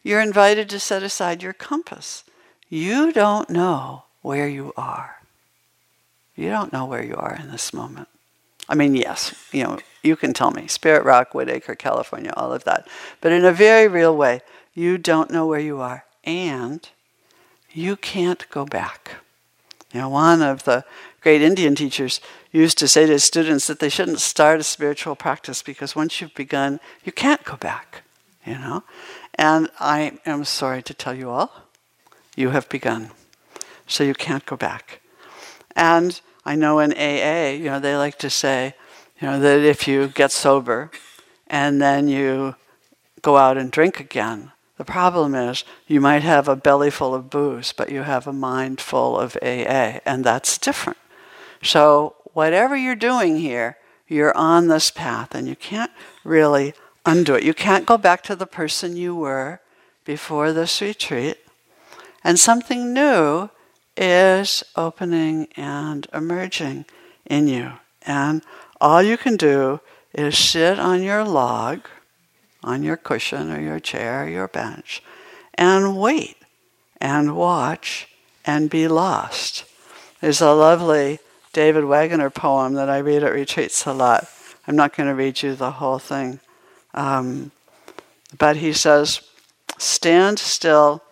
you're 0.03 0.21
invited 0.21 0.69
to 0.69 0.79
set 0.79 1.03
aside 1.03 1.43
your 1.43 1.53
compass. 1.53 2.23
You 2.69 3.11
don't 3.11 3.49
know 3.49 4.03
where 4.21 4.47
you 4.47 4.73
are. 4.75 5.21
You 6.35 6.49
don't 6.49 6.73
know 6.73 6.85
where 6.85 7.03
you 7.03 7.15
are 7.15 7.35
in 7.35 7.49
this 7.49 7.73
moment. 7.73 8.07
I 8.69 8.75
mean, 8.75 8.95
yes, 8.95 9.33
you 9.51 9.63
know, 9.63 9.79
you 10.03 10.15
can 10.15 10.33
tell 10.33 10.51
me, 10.51 10.67
Spirit 10.67 11.05
Rock, 11.05 11.31
Woodacre, 11.31 11.77
California, 11.77 12.33
all 12.35 12.51
of 12.51 12.65
that. 12.65 12.87
But 13.21 13.31
in 13.31 13.45
a 13.45 13.51
very 13.51 13.87
real 13.87 14.15
way, 14.15 14.41
you 14.73 14.97
don't 14.97 15.31
know 15.31 15.47
where 15.47 15.59
you 15.59 15.79
are 15.79 16.05
and 16.23 16.87
you 17.71 17.95
can't 17.95 18.47
go 18.49 18.65
back. 18.65 19.15
You 19.93 20.01
know, 20.01 20.09
one 20.09 20.41
of 20.41 20.63
the 20.65 20.83
great 21.21 21.41
Indian 21.41 21.75
teachers 21.75 22.19
used 22.51 22.77
to 22.79 22.87
say 22.87 23.05
to 23.05 23.13
his 23.13 23.23
students 23.23 23.67
that 23.67 23.79
they 23.79 23.89
shouldn't 23.89 24.19
start 24.19 24.59
a 24.59 24.63
spiritual 24.63 25.15
practice 25.15 25.61
because 25.63 25.95
once 25.95 26.19
you've 26.19 26.35
begun, 26.35 26.79
you 27.03 27.11
can't 27.11 27.43
go 27.45 27.55
back, 27.55 28.03
you 28.45 28.53
know? 28.53 28.83
And 29.35 29.69
I 29.79 30.19
am 30.25 30.43
sorry 30.43 30.83
to 30.83 30.93
tell 30.93 31.13
you 31.13 31.29
all, 31.29 31.66
you 32.37 32.51
have 32.51 32.69
begun. 32.69 33.11
So 33.87 34.05
you 34.05 34.13
can't 34.13 34.45
go 34.45 34.55
back. 34.55 35.01
And 35.75 36.21
I 36.45 36.55
know 36.55 36.79
in 36.79 36.93
AA, 36.93 37.51
you 37.51 37.65
know, 37.65 37.79
they 37.79 37.97
like 37.97 38.17
to 38.19 38.29
say, 38.29 38.75
you 39.19 39.27
know, 39.27 39.39
that 39.39 39.59
if 39.59 39.87
you 39.87 40.07
get 40.07 40.31
sober 40.31 40.91
and 41.47 41.81
then 41.81 42.07
you 42.07 42.55
go 43.21 43.35
out 43.35 43.57
and 43.57 43.71
drink 43.71 43.99
again, 43.99 44.51
the 44.77 44.85
problem 44.85 45.33
is 45.33 45.65
you 45.87 45.99
might 45.99 46.21
have 46.21 46.47
a 46.47 46.55
belly 46.55 46.91
full 46.91 47.15
of 47.15 47.29
booze, 47.29 47.73
but 47.73 47.91
you 47.91 48.03
have 48.03 48.27
a 48.27 48.33
mind 48.33 48.79
full 48.79 49.17
of 49.17 49.35
AA, 49.41 49.99
and 50.05 50.23
that's 50.23 50.59
different. 50.59 50.99
So, 51.63 52.15
whatever 52.33 52.77
you're 52.77 52.95
doing 52.95 53.37
here, 53.37 53.77
you're 54.07 54.37
on 54.37 54.67
this 54.67 54.91
path 54.91 55.33
and 55.33 55.47
you 55.47 55.55
can't 55.55 55.91
really 56.23 56.75
undo 57.05 57.33
it. 57.33 57.43
You 57.43 57.55
can't 57.55 57.87
go 57.87 57.97
back 57.97 58.21
to 58.23 58.35
the 58.35 58.45
person 58.45 58.95
you 58.95 59.15
were 59.15 59.59
before 60.05 60.53
this 60.53 60.79
retreat. 60.79 61.39
And 62.23 62.39
something 62.39 62.93
new 62.93 63.49
is 63.95 64.63
opening 64.75 65.47
and 65.55 66.07
emerging 66.13 66.85
in 67.25 67.47
you. 67.47 67.73
And 68.03 68.43
all 68.79 69.01
you 69.01 69.17
can 69.17 69.37
do 69.37 69.79
is 70.13 70.37
sit 70.37 70.79
on 70.79 71.03
your 71.03 71.23
log, 71.23 71.81
on 72.63 72.83
your 72.83 72.97
cushion 72.97 73.51
or 73.51 73.59
your 73.59 73.79
chair 73.79 74.23
or 74.23 74.29
your 74.29 74.47
bench, 74.47 75.01
and 75.55 75.97
wait 75.97 76.37
and 76.99 77.35
watch 77.35 78.07
and 78.45 78.69
be 78.69 78.87
lost. 78.87 79.65
There's 80.21 80.41
a 80.41 80.51
lovely 80.51 81.19
David 81.53 81.85
Wagoner 81.85 82.29
poem 82.29 82.73
that 82.73 82.89
I 82.89 82.99
read 82.99 83.23
at 83.23 83.33
retreats 83.33 83.85
a 83.85 83.93
lot. 83.93 84.27
I'm 84.67 84.75
not 84.75 84.95
going 84.95 85.07
to 85.07 85.15
read 85.15 85.41
you 85.41 85.55
the 85.55 85.71
whole 85.71 85.99
thing. 85.99 86.39
Um, 86.93 87.51
but 88.37 88.57
he 88.57 88.73
says, 88.73 89.21
Stand 89.77 90.39
still, 90.39 91.03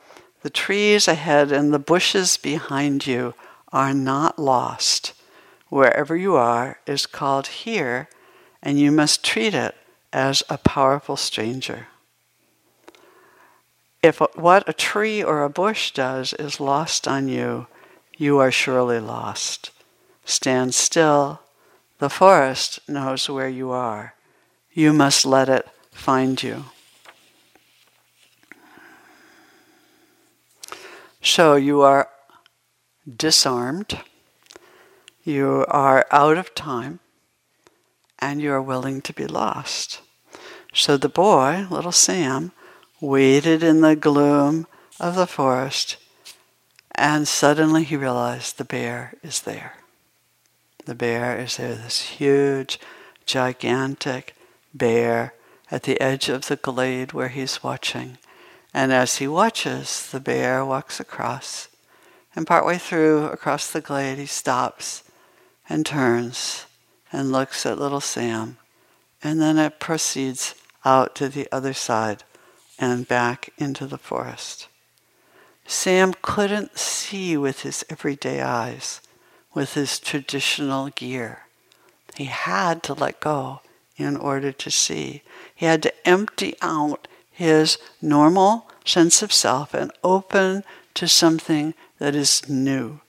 the 0.45 0.51
trees 0.51 1.07
ahead 1.07 1.51
and 1.51 1.73
the 1.73 1.79
bushes 1.79 2.37
behind 2.37 3.07
you 3.07 3.33
are 3.73 3.95
not 3.95 4.37
lost. 4.37 5.11
Wherever 5.69 6.15
you 6.15 6.35
are 6.35 6.77
is 6.85 7.07
called 7.07 7.47
here, 7.47 8.07
and 8.61 8.79
you 8.79 8.91
must 8.91 9.25
treat 9.25 9.55
it 9.55 9.73
as 10.13 10.43
a 10.47 10.59
powerful 10.59 11.17
stranger. 11.17 11.87
If 14.03 14.19
what 14.35 14.69
a 14.69 14.73
tree 14.73 15.23
or 15.23 15.43
a 15.43 15.49
bush 15.49 15.89
does 15.89 16.31
is 16.33 16.59
lost 16.59 17.07
on 17.07 17.27
you, 17.27 17.65
you 18.15 18.37
are 18.37 18.51
surely 18.51 18.99
lost. 18.99 19.71
Stand 20.25 20.75
still. 20.75 21.39
The 21.97 22.11
forest 22.11 22.81
knows 22.87 23.27
where 23.27 23.49
you 23.49 23.71
are. 23.71 24.13
You 24.71 24.93
must 24.93 25.25
let 25.25 25.49
it 25.49 25.67
find 25.91 26.43
you. 26.43 26.65
So 31.25 31.55
you 31.55 31.81
are 31.81 32.07
disarmed, 33.17 33.99
you 35.23 35.65
are 35.67 36.05
out 36.11 36.37
of 36.37 36.53
time, 36.53 36.99
and 38.19 38.39
you 38.39 38.51
are 38.51 38.61
willing 38.61 39.01
to 39.01 39.11
be 39.11 39.25
lost. 39.25 40.01
So 40.71 40.97
the 40.97 41.09
boy, 41.09 41.65
little 41.71 41.91
Sam, 41.91 42.51
waited 43.01 43.63
in 43.63 43.81
the 43.81 43.95
gloom 43.95 44.67
of 44.99 45.15
the 45.15 45.25
forest, 45.25 45.97
and 46.93 47.27
suddenly 47.27 47.83
he 47.83 47.97
realized 47.97 48.59
the 48.59 48.63
bear 48.63 49.15
is 49.23 49.41
there. 49.41 49.77
The 50.85 50.95
bear 50.95 51.39
is 51.39 51.57
there, 51.57 51.73
this 51.73 52.01
huge, 52.01 52.79
gigantic 53.25 54.35
bear 54.75 55.33
at 55.71 55.83
the 55.83 55.99
edge 55.99 56.29
of 56.29 56.45
the 56.45 56.55
glade 56.55 57.13
where 57.13 57.29
he's 57.29 57.63
watching. 57.63 58.19
And 58.75 58.91
as 58.91 59.19
he 59.19 59.27
watches, 59.29 60.09
the 60.11 60.19
bear 60.19 60.65
walks 60.65 60.99
across. 60.99 61.69
And 62.35 62.45
partway 62.45 62.77
through, 62.77 63.27
across 63.27 63.71
the 63.71 63.79
glade, 63.79 64.17
he 64.17 64.25
stops 64.25 65.01
and 65.69 65.85
turns 65.85 66.65
and 67.09 67.31
looks 67.31 67.65
at 67.65 67.79
little 67.79 68.01
Sam. 68.01 68.57
And 69.23 69.39
then 69.39 69.57
it 69.57 69.79
proceeds 69.79 70.55
out 70.83 71.15
to 71.15 71.29
the 71.29 71.47
other 71.53 71.71
side 71.71 72.25
and 72.77 73.07
back 73.07 73.49
into 73.57 73.87
the 73.87 73.97
forest. 73.97 74.67
Sam 75.65 76.13
couldn't 76.21 76.77
see 76.77 77.37
with 77.37 77.61
his 77.61 77.85
everyday 77.89 78.41
eyes, 78.41 78.99
with 79.53 79.75
his 79.75 79.99
traditional 79.99 80.89
gear. 80.89 81.43
He 82.17 82.25
had 82.25 82.83
to 82.83 82.93
let 82.93 83.21
go 83.21 83.61
in 83.95 84.17
order 84.17 84.51
to 84.51 84.69
see. 84.69 85.23
He 85.55 85.65
had 85.65 85.81
to 85.83 86.07
empty 86.07 86.55
out 86.61 87.07
his 87.35 87.77
normal 88.01 88.64
sense 88.85 89.21
of 89.21 89.33
self 89.33 89.73
and 89.73 89.91
open 90.03 90.63
to 90.93 91.07
something 91.07 91.73
that 91.99 92.15
is 92.15 92.47
new. 92.47 93.01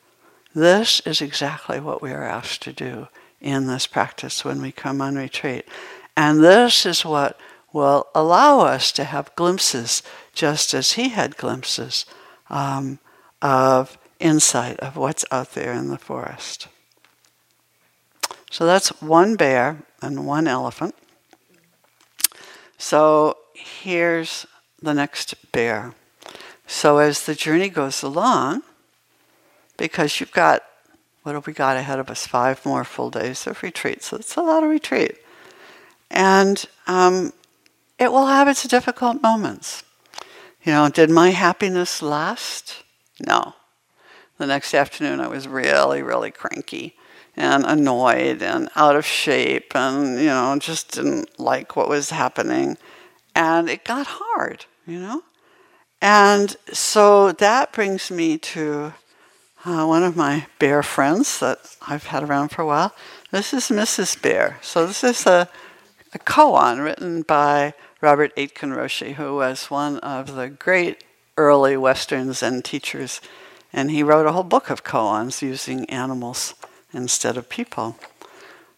This 0.55 1.01
is 1.01 1.21
exactly 1.21 1.81
what 1.81 2.03
we 2.03 2.11
are 2.11 2.25
asked 2.25 2.63
to 2.63 2.73
do 2.73 3.09
in 3.41 3.67
this 3.67 3.87
practice 3.87 4.45
when 4.45 4.63
we 4.63 4.73
come 4.73 5.01
on 5.01 5.17
retreat. 5.17 5.67
And 6.17 6.43
this 6.43 6.87
is 6.87 7.05
what 7.05 7.39
will 7.73 8.07
allow 8.15 8.61
us 8.61 8.91
to 8.93 9.05
have 9.05 9.35
glimpses, 9.37 10.03
just 10.33 10.73
as 10.73 10.93
he 10.93 11.11
had 11.11 11.37
glimpses 11.37 12.07
um, 12.49 12.99
of 13.43 13.99
insight 14.19 14.81
of 14.81 14.97
what's 14.97 15.27
out 15.31 15.53
there 15.53 15.75
in 15.75 15.89
the 15.89 15.99
forest. 15.99 16.69
So 18.51 18.65
that's 18.65 19.03
one 19.03 19.37
bear 19.37 19.83
and 20.01 20.27
one 20.27 20.49
elephant. 20.49 20.95
So 22.79 23.37
here's 23.53 24.47
the 24.87 24.95
next 24.95 25.35
bear. 25.53 25.95
So 26.67 26.99
as 26.99 27.27
the 27.27 27.35
journey 27.35 27.69
goes 27.69 28.03
along, 28.03 28.63
because 29.77 30.19
you've 30.19 30.33
got, 30.33 30.63
what 31.23 31.35
have 31.35 31.47
we 31.47 31.53
got 31.53 31.77
ahead 31.77 31.99
of 31.99 32.11
us? 32.11 32.27
Five 32.27 32.65
more 32.65 32.85
full 32.85 33.11
days 33.11 33.47
of 33.47 33.63
retreat. 33.63 34.03
So 34.03 34.17
it's 34.17 34.37
a 34.37 34.43
lot 34.43 34.65
of 34.65 34.71
retreat. 34.71 35.19
And 36.11 36.65
um, 36.87 37.33
it 37.99 38.11
will 38.11 38.27
have 38.27 38.49
its 38.49 38.67
difficult 38.67 39.23
moments. 39.23 39.83
You 40.65 40.73
know, 40.73 40.89
did 40.89 41.11
my 41.11 41.31
happiness 41.31 42.03
last? 42.03 42.83
No. 43.25 43.55
The 44.39 44.47
next 44.47 44.75
afternoon, 44.75 45.21
I 45.21 45.29
was 45.29 45.49
really, 45.49 46.03
really 46.03 46.31
cranky 46.31 46.95
and 47.37 47.65
annoyed 47.65 48.43
and 48.43 48.69
out 48.77 48.97
of 48.97 49.07
shape 49.07 49.75
and, 49.75 50.19
you 50.19 50.27
know, 50.27 50.57
just 50.59 50.93
didn't 50.93 51.39
like 51.39 51.77
what 51.77 51.89
was 51.89 52.11
happening. 52.11 52.77
And 53.35 53.69
it 53.69 53.85
got 53.85 54.07
hard, 54.09 54.65
you 54.87 55.01
know? 55.01 55.23
And 56.01 56.57
so 56.73 57.33
that 57.33 57.73
brings 57.73 58.11
me 58.11 58.39
to 58.39 58.95
uh, 59.65 59.85
one 59.85 60.05
of 60.05 60.17
my 60.17 60.47
bear 60.59 60.83
friends 60.83 61.41
that 61.41 61.59
I've 61.89 62.05
had 62.05 62.23
around 62.23 62.51
for 62.51 62.63
a 62.63 62.67
while. 62.67 62.95
This 63.31 63.53
is 63.53 63.69
Mrs. 63.69 64.21
Bear. 64.21 64.59
So 64.63 64.87
this 64.87 65.03
is 65.03 65.27
a, 65.27 65.49
a 66.15 66.19
koan 66.19 66.85
written 66.85 67.23
by 67.23 67.75
Robert 68.01 68.33
Aitken 68.37 68.71
Roshi, 68.71 69.15
who 69.15 69.37
was 69.37 69.71
one 69.71 69.99
of 69.99 70.37
the 70.37 70.49
great 70.49 71.03
early 71.37 71.77
Western 71.77 72.33
Zen 72.33 72.63
teachers. 72.63 73.21
And 73.73 73.91
he 73.91 74.03
wrote 74.03 74.27
a 74.27 74.33
whole 74.33 74.45
book 74.45 74.71
of 74.71 74.85
koans 74.85 75.43
using 75.43 75.89
animals 75.91 76.55
instead 76.93 77.37
of 77.37 77.49
people. 77.49 77.97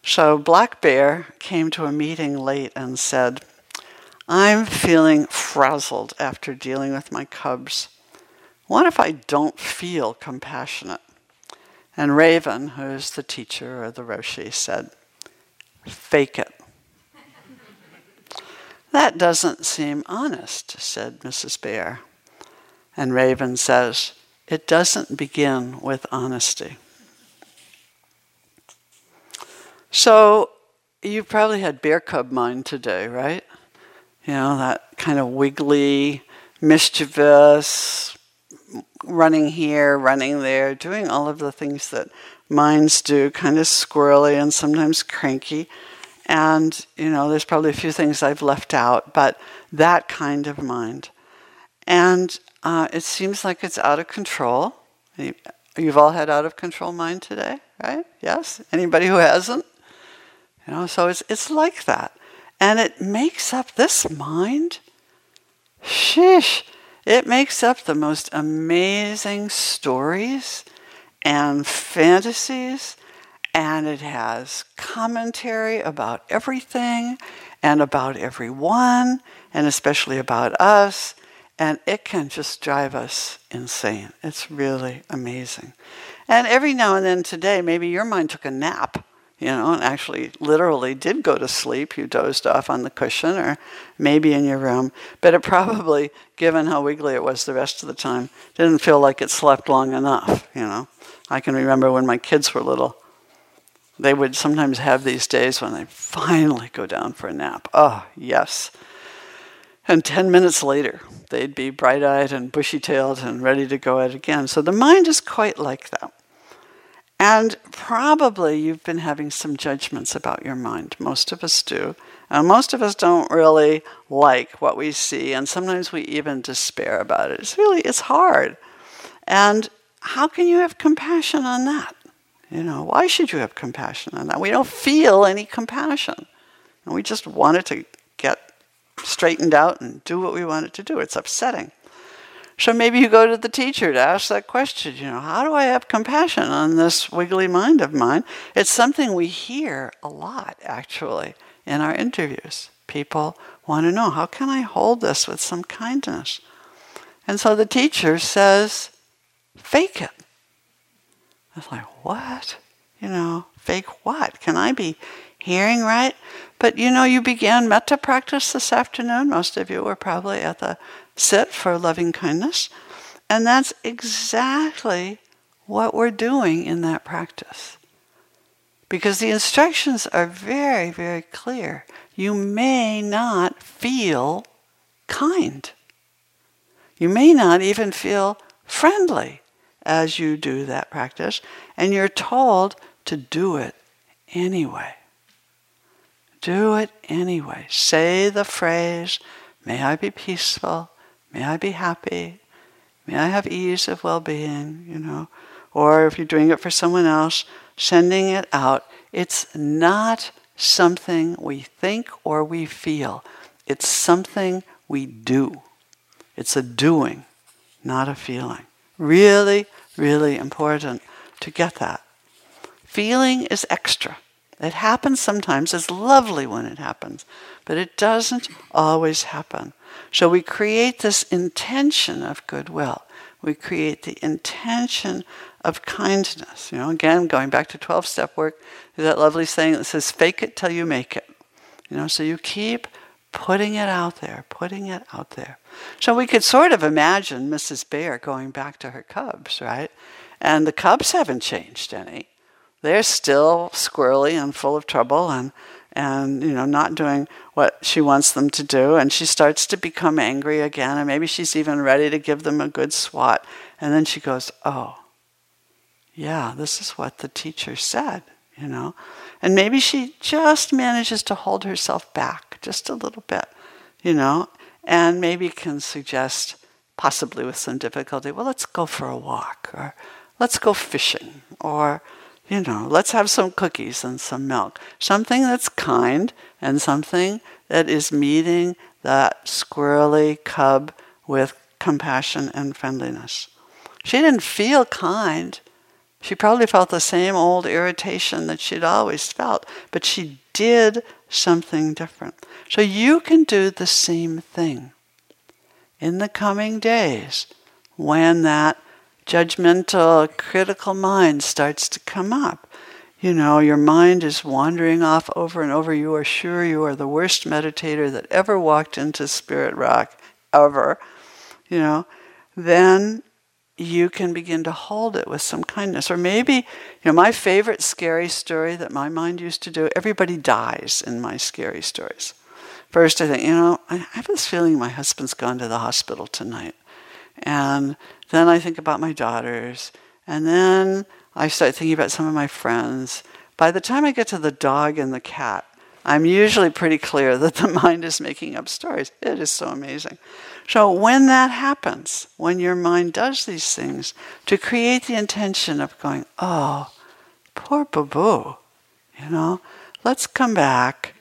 So 0.03 0.37
Black 0.37 0.81
Bear 0.81 1.27
came 1.39 1.69
to 1.71 1.85
a 1.85 1.91
meeting 1.91 2.37
late 2.37 2.71
and 2.75 2.97
said, 2.97 3.41
I'm 4.31 4.67
feeling 4.67 5.25
frazzled 5.25 6.13
after 6.19 6.53
dealing 6.53 6.93
with 6.93 7.11
my 7.11 7.25
cubs. 7.25 7.87
What 8.67 8.85
if 8.85 8.99
I 8.99 9.13
don't 9.13 9.59
feel 9.59 10.13
compassionate? 10.13 11.01
And 11.97 12.15
Raven, 12.15 12.69
who's 12.69 13.09
the 13.09 13.23
teacher 13.23 13.83
or 13.83 13.89
the 13.89 14.03
Roshi, 14.03 14.53
said, 14.53 14.91
Fake 15.87 16.37
it. 16.37 16.53
that 18.91 19.17
doesn't 19.17 19.65
seem 19.65 20.03
honest, 20.05 20.79
said 20.79 21.21
Mrs. 21.21 21.59
Bear. 21.59 22.01
And 22.95 23.15
Raven 23.15 23.57
says, 23.57 24.13
It 24.47 24.67
doesn't 24.67 25.17
begin 25.17 25.79
with 25.79 26.05
honesty. 26.11 26.77
So 29.89 30.51
you 31.01 31.23
probably 31.23 31.61
had 31.61 31.81
bear 31.81 31.99
cub 31.99 32.31
mind 32.31 32.67
today, 32.67 33.07
right? 33.07 33.43
You 34.29 34.35
know, 34.35 34.57
that 34.59 34.95
kind 34.97 35.17
of 35.17 35.29
wiggly, 35.29 36.21
mischievous, 36.61 38.15
running 39.03 39.47
here, 39.47 39.97
running 39.97 40.41
there, 40.41 40.75
doing 40.75 41.07
all 41.07 41.27
of 41.27 41.39
the 41.39 41.51
things 41.51 41.89
that 41.89 42.09
minds 42.47 43.01
do, 43.01 43.31
kind 43.31 43.57
of 43.57 43.65
squirrely 43.65 44.39
and 44.39 44.53
sometimes 44.53 45.01
cranky. 45.01 45.67
And, 46.27 46.85
you 46.95 47.09
know, 47.09 47.27
there's 47.27 47.43
probably 47.43 47.71
a 47.71 47.73
few 47.81 47.91
things 47.91 48.21
I've 48.21 48.43
left 48.43 48.75
out, 48.75 49.15
but 49.15 49.41
that 49.73 50.07
kind 50.07 50.45
of 50.45 50.61
mind. 50.61 51.09
And 51.87 52.39
uh, 52.61 52.87
it 52.93 53.01
seems 53.01 53.43
like 53.43 53.63
it's 53.63 53.79
out 53.79 53.97
of 53.97 54.07
control. 54.09 54.75
You've 55.75 55.97
all 55.97 56.11
had 56.11 56.29
out 56.29 56.45
of 56.45 56.55
control 56.55 56.91
mind 56.91 57.23
today, 57.23 57.61
right? 57.81 58.05
Yes? 58.21 58.61
Anybody 58.71 59.07
who 59.07 59.15
hasn't? 59.15 59.65
You 60.67 60.73
know, 60.73 60.85
so 60.85 61.07
it's, 61.07 61.23
it's 61.29 61.49
like 61.49 61.85
that. 61.85 62.11
And 62.59 62.79
it 62.79 62.99
makes 62.99 63.53
up 63.53 63.75
this 63.75 64.09
mind. 64.09 64.79
Sheesh. 65.83 66.63
It 67.05 67.25
makes 67.25 67.63
up 67.63 67.81
the 67.81 67.95
most 67.95 68.29
amazing 68.33 69.49
stories 69.49 70.63
and 71.23 71.65
fantasies, 71.65 72.97
and 73.53 73.87
it 73.87 74.01
has 74.01 74.65
commentary 74.77 75.79
about 75.79 76.23
everything 76.29 77.17
and 77.63 77.81
about 77.81 78.15
everyone, 78.15 79.21
and 79.53 79.65
especially 79.65 80.17
about 80.17 80.59
us, 80.61 81.15
and 81.57 81.79
it 81.85 82.05
can 82.05 82.29
just 82.29 82.61
drive 82.61 82.95
us 82.95 83.39
insane. 83.49 84.13
It's 84.21 84.51
really 84.51 85.01
amazing. 85.09 85.73
And 86.27 86.47
every 86.47 86.73
now 86.73 86.95
and 86.95 87.05
then 87.05 87.23
today, 87.23 87.61
maybe 87.61 87.87
your 87.87 88.05
mind 88.05 88.29
took 88.29 88.45
a 88.45 88.51
nap 88.51 89.03
you 89.39 89.47
know, 89.47 89.73
and 89.73 89.81
actually 89.81 90.31
literally 90.39 90.93
did 90.93 91.23
go 91.23 91.37
to 91.37 91.47
sleep. 91.47 91.97
You 91.97 92.07
dozed 92.07 92.45
off 92.45 92.69
on 92.69 92.83
the 92.83 92.89
cushion 92.89 93.37
or 93.37 93.57
maybe 93.97 94.33
in 94.33 94.43
your 94.43 94.57
room. 94.57 94.91
But 95.21 95.33
it 95.33 95.41
probably, 95.41 96.11
given 96.35 96.67
how 96.67 96.83
wiggly 96.83 97.15
it 97.15 97.23
was 97.23 97.45
the 97.45 97.53
rest 97.53 97.81
of 97.81 97.87
the 97.87 97.95
time, 97.95 98.29
didn't 98.55 98.81
feel 98.81 98.99
like 98.99 99.21
it 99.21 99.31
slept 99.31 99.69
long 99.69 99.93
enough, 99.93 100.47
you 100.53 100.61
know. 100.61 100.87
I 101.29 101.39
can 101.39 101.55
remember 101.55 101.91
when 101.91 102.05
my 102.05 102.17
kids 102.17 102.53
were 102.53 102.61
little, 102.61 102.97
they 103.97 104.13
would 104.13 104.35
sometimes 104.35 104.79
have 104.79 105.03
these 105.03 105.27
days 105.27 105.61
when 105.61 105.73
they 105.73 105.85
finally 105.85 106.69
go 106.73 106.85
down 106.85 107.13
for 107.13 107.27
a 107.27 107.33
nap. 107.33 107.67
Oh, 107.73 108.05
yes. 108.15 108.71
And 109.87 110.05
10 110.05 110.31
minutes 110.31 110.63
later, 110.63 111.01
they'd 111.29 111.55
be 111.55 111.69
bright 111.69 112.03
eyed 112.03 112.31
and 112.31 112.51
bushy 112.51 112.79
tailed 112.79 113.19
and 113.19 113.41
ready 113.41 113.67
to 113.67 113.77
go 113.77 113.99
out 113.99 114.13
again. 114.13 114.47
So 114.47 114.61
the 114.61 114.71
mind 114.71 115.07
is 115.07 115.21
quite 115.21 115.59
like 115.59 115.89
that. 115.91 116.13
And 117.19 117.57
probably 117.71 118.59
you've 118.59 118.83
been 118.83 118.99
having 118.99 119.29
some 119.29 119.57
judgments 119.57 120.15
about 120.15 120.45
your 120.45 120.55
mind. 120.55 120.95
Most 120.99 121.33
of 121.33 121.43
us 121.43 121.61
do. 121.61 121.95
And 122.29 122.47
most 122.47 122.73
of 122.73 122.81
us 122.81 122.95
don't 122.95 123.29
really 123.29 123.81
like 124.09 124.61
what 124.61 124.77
we 124.77 124.91
see, 124.91 125.33
and 125.33 125.49
sometimes 125.49 125.91
we 125.91 126.01
even 126.01 126.41
despair 126.41 126.99
about 126.99 127.31
it. 127.31 127.39
It's 127.39 127.57
really, 127.57 127.81
it's 127.81 128.01
hard. 128.01 128.55
And 129.27 129.67
how 130.01 130.27
can 130.27 130.47
you 130.47 130.57
have 130.57 130.77
compassion 130.77 131.43
on 131.43 131.65
that? 131.65 131.95
You 132.49 132.63
know, 132.63 132.83
why 132.83 133.07
should 133.07 133.31
you 133.31 133.39
have 133.39 133.55
compassion 133.55 134.15
on 134.15 134.27
that? 134.27 134.39
We 134.39 134.51
don't 134.51 134.67
feel 134.67 135.25
any 135.25 135.45
compassion. 135.45 136.25
And 136.85 136.93
we 136.93 137.03
just 137.03 137.27
want 137.27 137.57
it 137.57 137.65
to 137.67 137.85
get 138.17 138.39
straightened 139.03 139.53
out 139.53 139.81
and 139.81 140.03
do 140.03 140.19
what 140.19 140.33
we 140.33 140.45
want 140.45 140.65
it 140.65 140.73
to 140.73 140.83
do. 140.83 140.99
It's 140.99 141.15
upsetting. 141.15 141.71
So 142.59 142.73
maybe 142.73 142.99
you 142.99 143.07
go 143.07 143.25
to 143.25 143.37
the 143.37 143.47
teacher 143.47 143.93
to 143.93 143.99
ask 143.99 144.27
that 144.27 144.47
question, 144.47 144.97
you 144.97 145.05
know, 145.05 145.21
how 145.21 145.45
do 145.45 145.53
I 145.53 145.63
have 145.63 145.87
compassion 145.87 146.43
on 146.43 146.75
this 146.75 147.09
wiggly 147.09 147.47
mind 147.47 147.79
of 147.79 147.93
mine? 147.93 148.25
It's 148.53 148.69
something 148.69 149.13
we 149.13 149.27
hear 149.27 149.93
a 150.03 150.09
lot, 150.09 150.57
actually, 150.63 151.35
in 151.65 151.79
our 151.79 151.95
interviews. 151.95 152.69
People 152.85 153.37
want 153.65 153.85
to 153.85 153.93
know, 153.93 154.09
how 154.09 154.25
can 154.25 154.49
I 154.49 154.61
hold 154.61 154.99
this 154.99 155.25
with 155.25 155.39
some 155.39 155.63
kindness? 155.63 156.41
And 157.25 157.39
so 157.39 157.55
the 157.55 157.65
teacher 157.65 158.19
says, 158.19 158.89
fake 159.55 160.01
it. 160.01 160.11
I 161.55 161.59
was 161.59 161.71
like, 161.71 162.05
what? 162.05 162.57
You 162.99 163.07
know, 163.07 163.45
fake 163.57 164.05
what? 164.05 164.41
Can 164.41 164.57
I 164.57 164.73
be 164.73 164.97
hearing 165.37 165.81
right? 165.81 166.15
But 166.59 166.77
you 166.77 166.91
know, 166.91 167.05
you 167.05 167.21
began 167.21 167.69
metta 167.69 167.97
practice 167.97 168.51
this 168.51 168.73
afternoon. 168.73 169.29
Most 169.29 169.55
of 169.55 169.69
you 169.69 169.81
were 169.83 169.95
probably 169.95 170.39
at 170.39 170.59
the 170.59 170.77
sit 171.19 171.49
for 171.49 171.77
loving 171.77 172.11
kindness. 172.11 172.69
And 173.29 173.45
that's 173.45 173.73
exactly 173.83 175.19
what 175.65 175.93
we're 175.93 176.11
doing 176.11 176.65
in 176.65 176.81
that 176.81 177.05
practice. 177.05 177.77
Because 178.87 179.19
the 179.19 179.29
instructions 179.29 180.07
are 180.07 180.25
very, 180.25 180.89
very 180.89 181.21
clear. 181.21 181.85
You 182.15 182.33
may 182.33 183.01
not 183.01 183.61
feel 183.61 184.45
kind. 185.07 185.71
You 186.97 187.07
may 187.07 187.33
not 187.33 187.61
even 187.61 187.91
feel 187.91 188.37
friendly 188.65 189.41
as 189.83 190.19
you 190.19 190.37
do 190.37 190.65
that 190.65 190.89
practice, 190.89 191.39
and 191.77 191.93
you're 191.93 192.09
told 192.09 192.75
to 193.05 193.15
do 193.15 193.57
it 193.57 193.75
anyway. 194.33 194.95
Do 196.41 196.75
it 196.75 196.89
anyway. 197.07 197.67
Say 197.69 198.29
the 198.29 198.43
phrase, 198.43 199.19
May 199.65 199.83
I 199.83 199.95
be 199.95 200.09
peaceful, 200.09 200.89
may 201.33 201.43
I 201.43 201.57
be 201.57 201.71
happy, 201.71 202.39
may 203.05 203.17
I 203.17 203.27
have 203.27 203.47
ease 203.47 203.87
of 203.87 204.03
well 204.03 204.19
being, 204.19 204.85
you 204.87 204.99
know. 204.99 205.27
Or 205.73 206.07
if 206.07 206.17
you're 206.17 206.25
doing 206.25 206.49
it 206.49 206.59
for 206.59 206.71
someone 206.71 207.05
else, 207.05 207.45
sending 207.77 208.29
it 208.29 208.47
out. 208.51 208.85
It's 209.11 209.47
not 209.55 210.31
something 210.55 211.35
we 211.39 211.61
think 211.61 212.09
or 212.23 212.43
we 212.43 212.65
feel, 212.65 213.23
it's 213.65 213.87
something 213.87 214.63
we 214.87 215.05
do. 215.05 215.61
It's 216.35 216.55
a 216.55 216.63
doing, 216.63 217.25
not 217.83 218.07
a 218.07 218.15
feeling. 218.15 218.65
Really, 218.97 219.65
really 219.97 220.37
important 220.37 221.01
to 221.41 221.51
get 221.51 221.75
that. 221.75 222.01
Feeling 222.83 223.43
is 223.45 223.65
extra. 223.69 224.17
It 224.59 224.73
happens 224.73 225.19
sometimes. 225.19 225.73
It's 225.73 225.89
lovely 225.89 226.45
when 226.45 226.65
it 226.65 226.79
happens, 226.79 227.25
but 227.65 227.77
it 227.77 227.95
doesn't 227.95 228.49
always 228.71 229.23
happen. 229.23 229.73
So 230.11 230.29
we 230.29 230.41
create 230.41 230.99
this 230.99 231.23
intention 231.23 232.23
of 232.23 232.45
goodwill. 232.47 233.03
We 233.41 233.53
create 233.53 234.03
the 234.03 234.17
intention 234.21 235.23
of 235.63 235.83
kindness. 235.83 236.71
You 236.71 236.79
know, 236.79 236.89
again, 236.89 237.27
going 237.27 237.49
back 237.49 237.67
to 237.69 237.77
12 237.77 238.05
step 238.05 238.35
work, 238.35 238.59
that 238.95 239.19
lovely 239.19 239.45
saying 239.45 239.73
that 239.73 239.85
says, 239.85 240.11
fake 240.11 240.43
it 240.43 240.55
till 240.55 240.71
you 240.71 240.85
make 240.85 241.15
it. 241.15 241.29
You 241.89 241.97
know, 241.97 242.07
so 242.07 242.23
you 242.23 242.37
keep 242.37 242.87
putting 243.31 243.75
it 243.75 243.87
out 243.89 244.17
there, 244.17 244.45
putting 244.49 244.87
it 244.87 245.03
out 245.13 245.31
there. 245.31 245.57
So 245.99 246.13
we 246.13 246.27
could 246.27 246.43
sort 246.43 246.71
of 246.71 246.83
imagine 246.83 247.49
Mrs. 247.49 247.89
Bear 247.89 248.17
going 248.17 248.51
back 248.51 248.79
to 248.79 248.91
her 248.91 249.03
cubs, 249.03 249.61
right? 249.61 249.91
And 250.41 250.67
the 250.67 250.71
cubs 250.71 251.11
haven't 251.11 251.41
changed 251.41 251.93
any 251.93 252.27
they're 252.81 253.03
still 253.03 253.69
squirrely 253.73 254.41
and 254.41 254.55
full 254.55 254.77
of 254.77 254.85
trouble 254.85 255.29
and 255.29 255.51
and 255.93 256.43
you 256.43 256.53
know 256.53 256.65
not 256.65 256.95
doing 256.95 257.27
what 257.53 257.77
she 257.81 258.01
wants 258.01 258.31
them 258.31 258.49
to 258.51 258.63
do. 258.63 258.95
And 258.95 259.11
she 259.11 259.25
starts 259.25 259.65
to 259.67 259.77
become 259.77 260.19
angry 260.19 260.61
again 260.61 260.97
and 260.97 261.07
maybe 261.07 261.27
she's 261.27 261.55
even 261.55 261.81
ready 261.81 262.09
to 262.09 262.19
give 262.19 262.43
them 262.43 262.61
a 262.61 262.67
good 262.67 262.93
swat. 262.93 263.45
And 263.81 263.93
then 263.93 264.05
she 264.05 264.19
goes 264.19 264.51
oh 264.65 265.03
yeah 266.13 266.53
this 266.55 266.81
is 266.81 266.91
what 266.91 267.19
the 267.19 267.27
teacher 267.27 267.75
said 267.75 268.23
you 268.55 268.67
know? 268.67 268.93
And 269.41 269.55
maybe 269.55 269.79
she 269.79 270.15
just 270.19 270.73
manages 270.73 271.23
to 271.23 271.35
hold 271.35 271.63
herself 271.63 272.13
back 272.13 272.59
just 272.61 272.89
a 272.89 272.95
little 272.95 273.23
bit 273.27 273.45
you 274.01 274.13
know? 274.13 274.47
And 274.83 275.19
maybe 275.19 275.49
can 275.49 275.79
suggest 275.79 276.55
possibly 276.97 277.45
with 277.45 277.55
some 277.55 277.77
difficulty 277.77 278.31
well 278.31 278.45
let's 278.45 278.65
go 278.65 278.85
for 278.85 279.07
a 279.07 279.17
walk 279.17 279.69
or 279.73 279.95
let's 280.39 280.59
go 280.59 280.73
fishing 280.73 281.41
or 281.59 282.01
you 282.49 282.61
know, 282.61 282.87
let's 282.89 283.11
have 283.11 283.29
some 283.29 283.51
cookies 283.51 284.03
and 284.03 284.19
some 284.19 284.47
milk. 284.47 284.79
Something 284.97 285.43
that's 285.43 285.69
kind 285.69 286.33
and 286.61 286.81
something 286.81 287.41
that 287.67 287.89
is 287.89 288.11
meeting 288.11 288.75
that 289.03 289.45
squirrely 289.45 290.43
cub 290.43 290.91
with 291.27 291.53
compassion 291.79 292.49
and 292.53 292.75
friendliness. 292.75 293.49
She 294.03 294.19
didn't 294.19 294.43
feel 294.43 294.85
kind. 294.85 295.59
She 296.21 296.35
probably 296.35 296.65
felt 296.65 296.89
the 296.89 296.99
same 296.99 297.35
old 297.35 297.65
irritation 297.65 298.47
that 298.47 298.59
she'd 298.59 298.83
always 298.83 299.31
felt, 299.31 299.65
but 299.91 300.03
she 300.03 300.39
did 300.53 301.03
something 301.29 301.93
different. 301.93 302.35
So 302.69 302.81
you 302.81 303.19
can 303.19 303.43
do 303.43 303.69
the 303.69 303.87
same 303.87 304.39
thing 304.39 304.91
in 305.99 306.17
the 306.17 306.29
coming 306.29 306.79
days 306.79 307.47
when 307.95 308.41
that 308.41 308.77
judgmental, 309.29 310.27
critical 310.37 310.95
mind 310.95 311.43
starts 311.43 311.87
to 311.87 311.99
come 311.99 312.33
up. 312.33 312.67
You 313.21 313.33
know, 313.33 313.59
your 313.59 313.77
mind 313.77 314.23
is 314.23 314.43
wandering 314.43 315.03
off 315.03 315.29
over 315.35 315.61
and 315.61 315.71
over. 315.71 315.93
You 315.93 316.15
are 316.15 316.23
sure 316.23 316.65
you 316.65 316.83
are 316.83 316.95
the 316.95 317.07
worst 317.07 317.47
meditator 317.47 318.11
that 318.11 318.25
ever 318.31 318.59
walked 318.59 318.97
into 318.97 319.27
Spirit 319.27 319.75
Rock, 319.75 320.19
ever. 320.51 320.97
You 321.67 321.77
know, 321.77 322.07
then 322.57 323.21
you 323.77 324.09
can 324.09 324.33
begin 324.33 324.63
to 324.63 324.71
hold 324.71 325.15
it 325.15 325.27
with 325.27 325.43
some 325.43 325.63
kindness. 325.63 326.09
Or 326.09 326.17
maybe, 326.17 326.53
you 326.53 326.63
know, 327.05 327.13
my 327.13 327.31
favorite 327.31 327.83
scary 327.83 328.29
story 328.29 328.75
that 328.77 328.91
my 328.91 329.09
mind 329.09 329.41
used 329.41 329.61
to 329.63 329.71
do, 329.71 329.89
everybody 329.95 330.37
dies 330.37 331.03
in 331.05 331.21
my 331.21 331.37
scary 331.37 331.83
stories. 331.83 332.33
First, 332.89 333.21
I 333.21 333.27
think, 333.27 333.43
you 333.43 333.51
know, 333.51 333.79
I 333.91 333.97
have 333.97 334.25
this 334.25 334.47
feeling 334.47 334.79
my 334.79 334.89
husband's 334.89 335.35
gone 335.35 335.59
to 335.59 335.67
the 335.67 335.79
hospital 335.79 336.25
tonight. 336.25 336.73
And 337.43 337.95
then 338.29 338.47
I 338.47 338.59
think 338.59 338.77
about 338.77 338.99
my 338.99 339.13
daughters. 339.13 339.91
And 340.27 340.45
then 340.45 341.05
I 341.35 341.47
start 341.47 341.75
thinking 341.75 341.93
about 341.93 342.11
some 342.11 342.27
of 342.27 342.33
my 342.33 342.47
friends. 342.47 343.23
By 343.57 343.71
the 343.71 343.81
time 343.81 344.05
I 344.05 344.11
get 344.11 344.27
to 344.27 344.37
the 344.37 344.51
dog 344.51 344.97
and 344.97 345.13
the 345.13 345.19
cat, 345.19 345.65
I'm 346.05 346.25
usually 346.25 346.69
pretty 346.69 346.97
clear 346.97 347.37
that 347.37 347.55
the 347.55 347.67
mind 347.83 348.05
is 348.05 348.21
making 348.21 348.55
up 348.55 348.69
stories. 348.69 349.11
It 349.21 349.39
is 349.39 349.51
so 349.51 349.67
amazing. 349.67 350.17
So, 350.67 350.91
when 350.91 351.25
that 351.27 351.51
happens, 351.51 352.27
when 352.37 352.59
your 352.59 352.75
mind 352.75 353.13
does 353.13 353.45
these 353.45 353.75
things, 353.75 354.13
to 354.45 354.57
create 354.57 355.05
the 355.05 355.15
intention 355.15 355.81
of 355.81 355.97
going, 355.99 356.25
oh, 356.37 356.91
poor 357.55 357.85
boo, 357.85 358.57
you 359.21 359.29
know, 359.29 359.61
let's 360.03 360.27
come 360.27 360.53
back, 360.53 361.15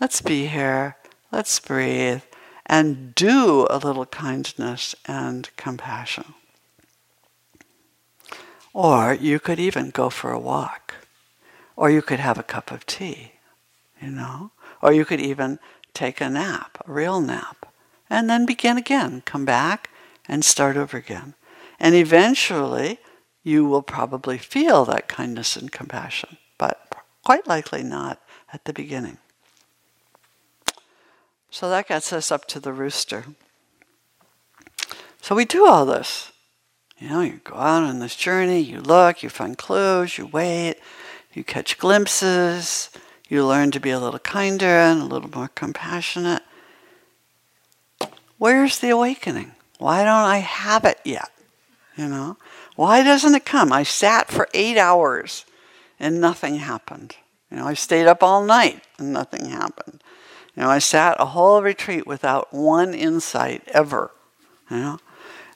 let's 0.00 0.20
be 0.20 0.46
here, 0.46 0.96
let's 1.30 1.60
breathe, 1.60 2.22
and 2.66 3.14
do 3.14 3.66
a 3.70 3.78
little 3.78 4.06
kindness 4.06 4.94
and 5.06 5.50
compassion. 5.56 6.34
Or 8.72 9.14
you 9.14 9.38
could 9.38 9.60
even 9.60 9.90
go 9.90 10.10
for 10.10 10.32
a 10.32 10.38
walk. 10.38 10.94
Or 11.76 11.90
you 11.90 12.02
could 12.02 12.20
have 12.20 12.38
a 12.38 12.42
cup 12.42 12.70
of 12.70 12.86
tea, 12.86 13.32
you 14.00 14.10
know. 14.10 14.50
Or 14.82 14.92
you 14.92 15.04
could 15.04 15.20
even 15.20 15.58
take 15.92 16.20
a 16.20 16.28
nap, 16.30 16.78
a 16.86 16.92
real 16.92 17.20
nap, 17.20 17.66
and 18.08 18.28
then 18.28 18.46
begin 18.46 18.76
again. 18.76 19.22
Come 19.24 19.44
back 19.44 19.90
and 20.26 20.44
start 20.44 20.76
over 20.76 20.96
again. 20.96 21.34
And 21.78 21.94
eventually, 21.94 22.98
you 23.42 23.64
will 23.64 23.82
probably 23.82 24.38
feel 24.38 24.84
that 24.86 25.08
kindness 25.08 25.56
and 25.56 25.70
compassion. 25.70 26.38
But 26.58 26.84
Quite 27.24 27.46
likely 27.46 27.82
not 27.82 28.20
at 28.52 28.66
the 28.66 28.74
beginning. 28.74 29.16
So 31.54 31.70
that 31.70 31.86
gets 31.86 32.12
us 32.12 32.32
up 32.32 32.46
to 32.46 32.58
the 32.58 32.72
rooster. 32.72 33.26
So 35.20 35.36
we 35.36 35.44
do 35.44 35.68
all 35.68 35.86
this. 35.86 36.32
You 36.98 37.08
know, 37.08 37.20
you 37.20 37.40
go 37.44 37.54
out 37.54 37.84
on 37.84 38.00
this 38.00 38.16
journey, 38.16 38.58
you 38.58 38.80
look, 38.80 39.22
you 39.22 39.28
find 39.28 39.56
clues, 39.56 40.18
you 40.18 40.26
wait, 40.26 40.78
you 41.32 41.44
catch 41.44 41.78
glimpses, 41.78 42.90
you 43.28 43.46
learn 43.46 43.70
to 43.70 43.78
be 43.78 43.90
a 43.90 44.00
little 44.00 44.18
kinder 44.18 44.66
and 44.66 45.00
a 45.00 45.04
little 45.04 45.30
more 45.30 45.46
compassionate. 45.46 46.42
Where's 48.36 48.80
the 48.80 48.90
awakening? 48.90 49.52
Why 49.78 49.98
don't 50.02 50.08
I 50.08 50.38
have 50.38 50.84
it 50.84 50.98
yet? 51.04 51.30
You 51.96 52.08
know? 52.08 52.36
Why 52.74 53.04
doesn't 53.04 53.36
it 53.36 53.44
come? 53.44 53.72
I 53.72 53.84
sat 53.84 54.28
for 54.28 54.48
eight 54.54 54.76
hours 54.76 55.44
and 56.00 56.20
nothing 56.20 56.56
happened. 56.56 57.14
You 57.48 57.58
know, 57.58 57.68
I 57.68 57.74
stayed 57.74 58.08
up 58.08 58.24
all 58.24 58.44
night 58.44 58.82
and 58.98 59.12
nothing 59.12 59.50
happened. 59.50 60.02
You 60.56 60.62
know, 60.62 60.70
I 60.70 60.78
sat 60.78 61.16
a 61.18 61.26
whole 61.26 61.62
retreat 61.62 62.06
without 62.06 62.52
one 62.52 62.94
insight 62.94 63.62
ever. 63.68 64.12
You 64.70 64.76
know? 64.76 64.98